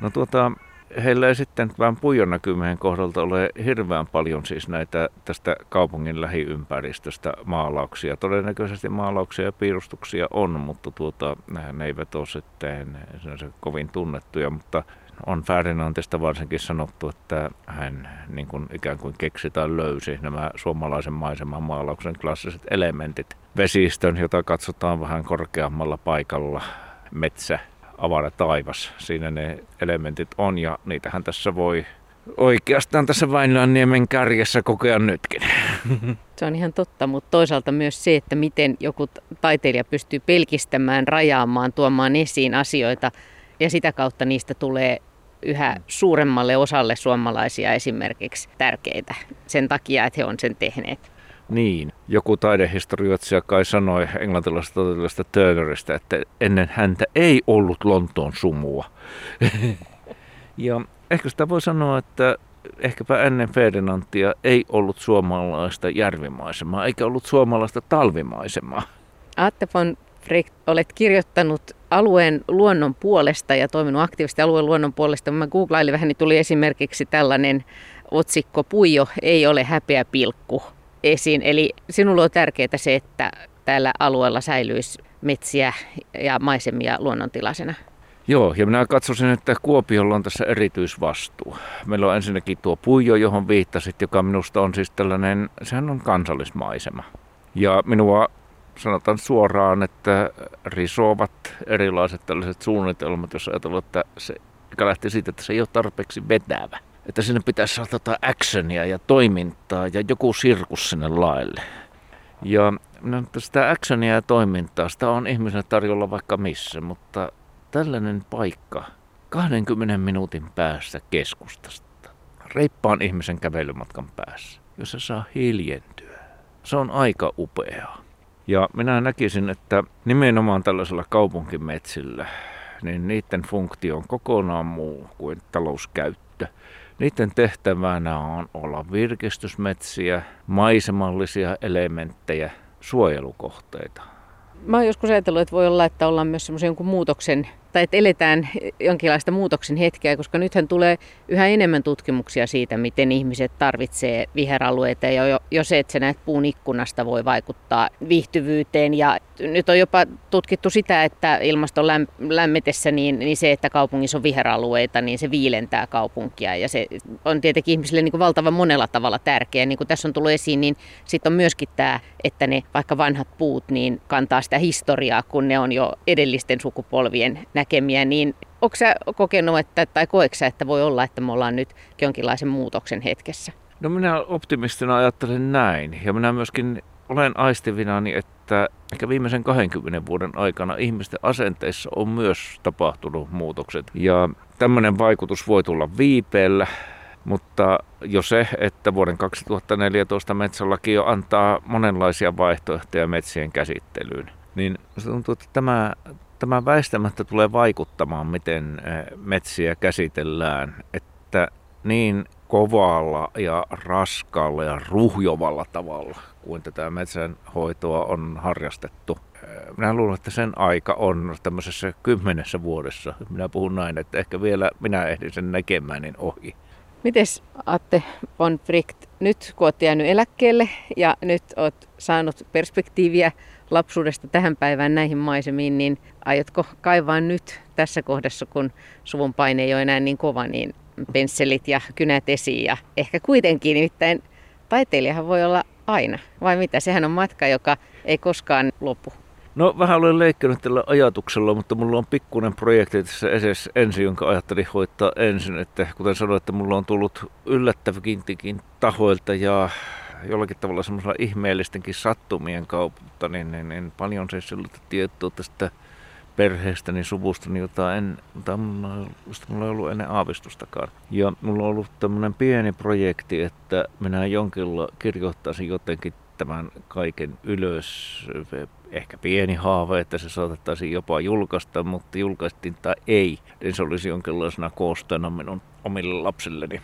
No 0.00 0.10
tuota, 0.10 0.52
heillä 1.04 1.28
ei 1.28 1.34
sitten 1.34 1.70
vähän 1.78 1.96
puijon 1.96 2.30
näkymien 2.30 2.78
kohdalta 2.78 3.22
ole 3.22 3.50
hirveän 3.64 4.06
paljon 4.06 4.46
siis 4.46 4.68
näitä 4.68 5.08
tästä 5.24 5.56
kaupungin 5.68 6.20
lähiympäristöstä 6.20 7.32
maalauksia. 7.44 8.16
Todennäköisesti 8.16 8.88
maalauksia 8.88 9.44
ja 9.44 9.52
piirustuksia 9.52 10.26
on, 10.30 10.50
mutta 10.50 10.90
tuota, 10.90 11.36
ne 11.72 11.86
eivät 11.86 12.14
ole 12.14 12.26
sitten 12.26 12.98
kovin 13.60 13.88
tunnettuja, 13.88 14.50
mutta 14.50 14.82
on 15.26 15.42
Ferdinandista 15.42 16.20
varsinkin 16.20 16.60
sanottu, 16.60 17.08
että 17.08 17.50
hän 17.66 18.08
niin 18.28 18.46
kuin 18.46 18.66
ikään 18.72 18.98
kuin 18.98 19.14
keksi 19.18 19.50
tai 19.50 19.76
löysi 19.76 20.18
nämä 20.22 20.50
suomalaisen 20.54 21.12
maiseman 21.12 21.62
maalauksen 21.62 22.14
klassiset 22.20 22.62
elementit. 22.70 23.36
Vesistön, 23.56 24.16
jota 24.16 24.42
katsotaan 24.42 25.00
vähän 25.00 25.24
korkeammalla 25.24 25.96
paikalla, 25.96 26.62
metsä, 27.10 27.58
avara 27.98 28.30
taivas. 28.30 28.92
Siinä 28.98 29.30
ne 29.30 29.58
elementit 29.80 30.28
on 30.38 30.58
ja 30.58 30.78
niitähän 30.84 31.24
tässä 31.24 31.54
voi 31.54 31.86
oikeastaan 32.36 33.06
tässä 33.06 33.30
Vainlanniemen 33.30 34.08
kärjessä 34.08 34.62
kokea 34.62 34.98
nytkin. 34.98 35.42
Se 36.36 36.44
on 36.44 36.54
ihan 36.54 36.72
totta, 36.72 37.06
mutta 37.06 37.30
toisaalta 37.30 37.72
myös 37.72 38.04
se, 38.04 38.16
että 38.16 38.36
miten 38.36 38.76
joku 38.80 39.06
taiteilija 39.40 39.84
pystyy 39.84 40.20
pelkistämään, 40.20 41.08
rajaamaan, 41.08 41.72
tuomaan 41.72 42.16
esiin 42.16 42.54
asioita 42.54 43.10
ja 43.60 43.70
sitä 43.70 43.92
kautta 43.92 44.24
niistä 44.24 44.54
tulee 44.54 44.98
yhä 45.42 45.76
suuremmalle 45.86 46.56
osalle 46.56 46.96
suomalaisia 46.96 47.72
esimerkiksi 47.72 48.48
tärkeitä 48.58 49.14
sen 49.46 49.68
takia, 49.68 50.04
että 50.04 50.20
he 50.20 50.24
on 50.24 50.34
sen 50.38 50.56
tehneet. 50.56 51.17
Niin, 51.48 51.92
joku 52.08 52.36
taidehistorioitsija 52.36 53.40
kai 53.40 53.64
sanoi 53.64 54.08
englantilaisesta 54.20 54.74
toteutusta 54.74 55.24
Turnerista, 55.24 55.94
että 55.94 56.22
ennen 56.40 56.70
häntä 56.72 57.04
ei 57.14 57.42
ollut 57.46 57.84
Lontoon 57.84 58.32
sumua. 58.34 58.84
ja 60.56 60.80
ehkä 61.10 61.28
sitä 61.28 61.48
voi 61.48 61.60
sanoa, 61.60 61.98
että 61.98 62.36
ehkäpä 62.78 63.22
ennen 63.22 63.52
Ferdinandia 63.52 64.34
ei 64.44 64.64
ollut 64.68 64.98
suomalaista 64.98 65.90
järvimaisemaa, 65.90 66.86
eikä 66.86 67.06
ollut 67.06 67.26
suomalaista 67.26 67.80
talvimaisemaa. 67.80 68.82
Atte 69.36 69.68
von 69.74 69.96
Frick, 70.20 70.52
olet 70.66 70.92
kirjoittanut 70.92 71.62
alueen 71.90 72.44
luonnon 72.48 72.94
puolesta 72.94 73.54
ja 73.54 73.68
toiminut 73.68 74.02
aktiivisesti 74.02 74.42
alueen 74.42 74.66
luonnon 74.66 74.92
puolesta. 74.92 75.30
Mä 75.30 75.46
googlailin 75.46 75.92
vähän, 75.92 76.08
niin 76.08 76.16
tuli 76.16 76.38
esimerkiksi 76.38 77.06
tällainen 77.06 77.64
otsikko 78.10 78.64
Puijo 78.64 79.06
ei 79.22 79.46
ole 79.46 79.64
häpeä 79.64 80.04
pilkku 80.04 80.62
esiin. 81.02 81.42
Eli 81.42 81.72
sinulle 81.90 82.22
on 82.22 82.30
tärkeää 82.30 82.76
se, 82.76 82.94
että 82.94 83.30
tällä 83.64 83.92
alueella 83.98 84.40
säilyisi 84.40 84.98
metsiä 85.20 85.72
ja 86.22 86.38
maisemia 86.38 86.96
luonnontilaisena. 86.98 87.74
Joo, 88.28 88.54
ja 88.56 88.66
minä 88.66 88.86
katsoisin, 88.86 89.28
että 89.28 89.54
Kuopiolla 89.62 90.14
on 90.14 90.22
tässä 90.22 90.44
erityisvastuu. 90.44 91.56
Meillä 91.86 92.06
on 92.06 92.16
ensinnäkin 92.16 92.58
tuo 92.58 92.76
puijo, 92.76 93.16
johon 93.16 93.48
viittasit, 93.48 94.00
joka 94.00 94.22
minusta 94.22 94.60
on 94.60 94.74
siis 94.74 94.90
tällainen, 94.90 95.50
sehän 95.62 95.90
on 95.90 96.00
kansallismaisema. 96.00 97.04
Ja 97.54 97.82
minua 97.86 98.28
sanotaan 98.76 99.18
suoraan, 99.18 99.82
että 99.82 100.30
risovat 100.64 101.54
erilaiset 101.66 102.26
tällaiset 102.26 102.62
suunnitelmat, 102.62 103.32
jos 103.32 103.48
ajatellaan, 103.48 103.84
että 103.84 104.04
se, 104.18 104.34
lähtee 104.80 105.10
siitä, 105.10 105.30
että 105.30 105.42
se 105.42 105.52
ei 105.52 105.60
ole 105.60 105.68
tarpeeksi 105.72 106.28
vetävä 106.28 106.78
että 107.08 107.22
sinne 107.22 107.40
pitäisi 107.44 107.74
saada 107.74 107.90
tota 107.90 108.18
actionia 108.22 108.84
ja 108.84 108.98
toimintaa 108.98 109.86
ja 109.86 110.02
joku 110.08 110.32
sirkus 110.32 110.90
sinne 110.90 111.08
laille. 111.08 111.62
Ja 112.42 112.72
no, 113.00 113.22
sitä 113.38 113.70
actionia 113.70 114.14
ja 114.14 114.22
toimintaa, 114.22 114.88
sitä 114.88 115.10
on 115.10 115.26
ihmiselle 115.26 115.64
tarjolla 115.68 116.10
vaikka 116.10 116.36
missä, 116.36 116.80
mutta 116.80 117.32
tällainen 117.70 118.22
paikka 118.30 118.84
20 119.28 119.98
minuutin 119.98 120.44
päässä 120.54 121.00
keskustasta, 121.10 122.10
reippaan 122.54 123.02
ihmisen 123.02 123.40
kävelymatkan 123.40 124.10
päässä, 124.16 124.60
jossa 124.78 124.98
saa 124.98 125.24
hiljentyä. 125.34 126.18
Se 126.62 126.76
on 126.76 126.90
aika 126.90 127.32
upeaa. 127.38 127.98
Ja 128.46 128.68
minä 128.76 129.00
näkisin, 129.00 129.50
että 129.50 129.82
nimenomaan 130.04 130.62
tällaisella 130.62 131.04
kaupunkimetsillä, 131.08 132.26
niin 132.82 133.08
niiden 133.08 133.42
funktio 133.42 133.96
on 133.96 134.08
kokonaan 134.08 134.66
muu 134.66 135.10
kuin 135.18 135.38
talouskäyttö. 135.52 136.27
Niiden 136.98 137.30
tehtävänä 137.34 138.18
on 138.18 138.48
olla 138.54 138.84
virkistysmetsiä, 138.92 140.22
maisemallisia 140.46 141.56
elementtejä, 141.60 142.50
suojelukohteita. 142.80 144.02
Mä 144.66 144.76
oon 144.76 144.86
joskus 144.86 145.10
ajatellut, 145.10 145.42
että 145.42 145.52
voi 145.52 145.66
olla, 145.66 145.84
että 145.84 146.08
ollaan 146.08 146.26
myös 146.26 146.46
semmoisen 146.46 146.76
muutoksen 146.82 147.48
tai 147.72 147.82
että 147.82 147.96
eletään 147.96 148.48
jonkinlaista 148.80 149.30
muutoksen 149.30 149.76
hetkeä, 149.76 150.16
koska 150.16 150.38
nythän 150.38 150.68
tulee 150.68 150.98
yhä 151.28 151.46
enemmän 151.46 151.82
tutkimuksia 151.82 152.46
siitä, 152.46 152.76
miten 152.76 153.12
ihmiset 153.12 153.52
tarvitsee 153.58 154.26
viheralueita. 154.34 155.06
Ja 155.06 155.26
jo, 155.26 155.38
jo 155.50 155.64
se, 155.64 155.78
että 155.78 155.92
sä 155.92 156.00
näet 156.00 156.18
puun 156.24 156.44
ikkunasta 156.44 157.06
voi 157.06 157.24
vaikuttaa 157.24 157.88
viihtyvyyteen. 158.08 158.94
Ja 158.94 159.18
nyt 159.40 159.68
on 159.68 159.78
jopa 159.78 160.06
tutkittu 160.30 160.70
sitä, 160.70 161.04
että 161.04 161.36
ilmaston 161.36 161.86
lämmetessä 162.28 162.90
niin, 162.90 163.18
niin 163.18 163.36
se, 163.36 163.52
että 163.52 163.70
kaupungissa 163.70 164.18
on 164.18 164.22
viheralueita, 164.22 165.00
niin 165.00 165.18
se 165.18 165.30
viilentää 165.30 165.86
kaupunkia. 165.86 166.56
Ja 166.56 166.68
se 166.68 166.86
on 167.24 167.40
tietenkin 167.40 167.72
ihmisille 167.72 168.02
niin 168.02 168.12
kuin 168.12 168.18
valtavan 168.18 168.52
monella 168.52 168.86
tavalla 168.86 169.18
tärkeä. 169.18 169.66
Niin 169.66 169.78
kuin 169.78 169.88
tässä 169.88 170.08
on 170.08 170.12
tullut 170.12 170.30
esiin, 170.30 170.60
niin 170.60 170.76
sitten 171.04 171.32
on 171.32 171.36
myöskin 171.36 171.68
tämä, 171.76 172.00
että 172.24 172.46
ne 172.46 172.62
vaikka 172.74 172.96
vanhat 172.96 173.28
puut 173.38 173.64
niin 173.70 174.00
kantaa 174.06 174.42
sitä 174.42 174.58
historiaa, 174.58 175.22
kun 175.22 175.48
ne 175.48 175.58
on 175.58 175.72
jo 175.72 175.92
edellisten 176.06 176.60
sukupolvien 176.60 177.46
näkemiä, 177.58 178.04
niin 178.04 178.34
onko 178.60 178.76
sä 178.76 178.94
kokenut, 179.16 179.58
että, 179.58 179.86
tai 179.86 180.06
koeksä, 180.06 180.46
että 180.46 180.66
voi 180.66 180.82
olla, 180.82 181.04
että 181.04 181.20
me 181.20 181.32
ollaan 181.32 181.56
nyt 181.56 181.74
jonkinlaisen 182.00 182.48
muutoksen 182.48 183.00
hetkessä? 183.00 183.52
No 183.80 183.88
minä 183.88 184.20
optimistina 184.20 184.96
ajattelen 184.96 185.52
näin. 185.52 186.00
Ja 186.04 186.12
minä 186.12 186.32
myöskin 186.32 186.82
olen 187.08 187.38
aistivinani, 187.38 188.14
että 188.14 188.68
ehkä 188.92 189.08
viimeisen 189.08 189.44
20 189.44 190.06
vuoden 190.06 190.30
aikana 190.34 190.74
ihmisten 190.76 191.20
asenteissa 191.22 191.90
on 191.96 192.08
myös 192.08 192.60
tapahtunut 192.62 193.30
muutokset. 193.30 193.90
Ja 193.94 194.28
tämmöinen 194.58 194.98
vaikutus 194.98 195.48
voi 195.48 195.62
tulla 195.62 195.88
viipeellä, 195.98 196.66
mutta 197.24 197.78
jo 198.00 198.22
se, 198.22 198.48
että 198.58 198.94
vuoden 198.94 199.18
2014 199.18 200.34
metsälaki 200.34 200.92
jo 200.92 201.04
antaa 201.04 201.62
monenlaisia 201.66 202.36
vaihtoehtoja 202.36 203.06
metsien 203.06 203.52
käsittelyyn, 203.52 204.30
niin 204.54 204.78
se 204.98 205.10
tuntuu, 205.10 205.32
että 205.32 205.46
tämä, 205.52 205.92
tämä 206.38 206.64
väistämättä 206.64 207.24
tulee 207.24 207.52
vaikuttamaan, 207.52 208.26
miten 208.26 208.80
eh, 208.84 209.18
metsiä 209.18 209.74
käsitellään. 209.74 210.74
Että 210.94 211.48
niin 211.84 212.24
kovalla 212.48 213.30
ja 213.38 213.66
raskaalla 213.70 214.64
ja 214.64 214.80
ruhjovalla 214.88 215.66
tavalla 215.72 216.18
kuin 216.42 216.62
tätä 216.62 216.90
metsänhoitoa 216.90 218.04
on 218.04 218.38
harrastettu. 218.42 219.18
Minä 219.76 219.94
luulen, 219.94 220.14
että 220.14 220.30
sen 220.30 220.58
aika 220.58 220.92
on 220.92 221.36
tämmöisessä 221.42 221.92
kymmenessä 222.02 222.62
vuodessa. 222.62 223.14
Minä 223.30 223.48
puhun 223.48 223.74
näin, 223.74 223.98
että 223.98 224.18
ehkä 224.18 224.42
vielä 224.42 224.70
minä 224.80 225.04
ehdin 225.04 225.32
sen 225.32 225.52
näkemään 225.52 226.02
niin 226.02 226.16
ohi. 226.18 226.54
Mites 227.04 227.42
Atte 227.66 228.02
von 228.38 228.58
Fricht, 228.58 229.06
nyt 229.20 229.52
kun 229.56 229.64
olet 229.64 229.82
jäänyt 229.82 230.06
eläkkeelle 230.06 230.68
ja 230.96 231.16
nyt 231.22 231.42
olet 231.56 231.88
saanut 231.98 232.46
perspektiiviä 232.52 233.32
lapsuudesta 233.70 234.28
tähän 234.28 234.56
päivään 234.56 234.94
näihin 234.94 235.18
maisemiin, 235.18 235.78
niin 235.78 235.98
aiotko 236.28 236.66
kaivaa 236.80 237.20
nyt 237.20 237.60
tässä 237.76 238.02
kohdassa, 238.02 238.46
kun 238.46 238.72
suvun 239.04 239.34
paine 239.34 239.64
ei 239.64 239.74
ole 239.74 239.82
enää 239.82 240.00
niin 240.00 240.18
kova, 240.18 240.46
niin 240.46 240.74
pensselit 241.12 241.68
ja 241.68 241.80
kynät 241.94 242.28
esiin 242.28 242.64
ja 242.64 242.76
ehkä 242.96 243.20
kuitenkin, 243.20 243.74
nimittäin 243.74 244.22
taiteilijahan 244.68 245.28
voi 245.28 245.44
olla 245.44 245.62
aina, 245.86 246.18
vai 246.40 246.56
mitä? 246.56 246.80
Sehän 246.80 247.04
on 247.04 247.10
matka, 247.10 247.46
joka 247.46 247.76
ei 248.04 248.18
koskaan 248.18 248.72
lopu. 248.80 249.12
No 249.54 249.74
vähän 249.78 249.98
olen 249.98 250.18
leikkinyt 250.18 250.62
tällä 250.62 250.84
ajatuksella, 250.86 251.54
mutta 251.54 251.74
mulla 251.74 251.98
on 251.98 252.06
pikkuinen 252.06 252.54
projekti 252.54 253.02
tässä 253.02 253.30
edes 253.30 253.70
ensin, 253.74 254.04
jonka 254.04 254.28
ajattelin 254.28 254.66
hoitaa 254.74 255.12
ensin. 255.16 255.58
Että 255.58 255.86
kuten 255.96 256.14
sanoin, 256.14 256.36
että 256.36 256.52
mulla 256.52 256.76
on 256.76 256.84
tullut 256.84 257.32
yllättävinkin 257.46 258.60
tahoilta 258.80 259.34
ja 259.34 259.68
jollakin 260.24 260.56
tavalla 260.60 260.82
semmoisella 260.82 261.14
ihmeellistenkin 261.18 261.94
sattumien 261.94 262.66
kautta, 262.66 263.28
niin, 263.28 263.52
niin, 263.52 263.68
niin 263.68 263.92
paljon 263.96 264.30
se 264.30 264.40
sellaista 264.40 264.80
tietoa 264.88 265.30
tästä 265.30 265.70
perheestäni, 266.38 267.04
suvustani, 267.04 267.58
jota, 267.58 267.94
en, 267.94 268.18
mulla, 268.56 269.10
mulla 269.48 269.64
ei 269.64 269.70
ollut 269.70 269.90
ennen 269.90 270.10
aavistustakaan. 270.10 270.88
Ja 271.10 271.32
mulla 271.42 271.62
on 271.62 271.68
ollut 271.68 271.90
tämmöinen 272.00 272.34
pieni 272.34 272.72
projekti, 272.72 273.42
että 273.42 273.84
minä 274.00 274.26
jonkilla 274.26 274.88
kirjoittaisin 274.98 275.68
jotenkin 275.68 276.12
tämän 276.38 276.70
kaiken 276.88 277.38
ylös. 277.44 278.28
Ehkä 278.90 279.18
pieni 279.18 279.54
haave, 279.54 280.00
että 280.00 280.18
se 280.18 280.28
saatettaisiin 280.28 280.92
jopa 280.92 281.20
julkaista, 281.20 281.82
mutta 281.82 282.18
julkaistiin 282.18 282.76
tai 282.82 282.94
ei, 283.06 283.38
niin 283.62 283.74
se 283.74 283.82
olisi 283.82 284.08
jonkinlaisena 284.08 284.70
koostana 284.70 285.30
minun 285.30 285.62
omille 285.84 286.22
lapsilleni. 286.22 286.80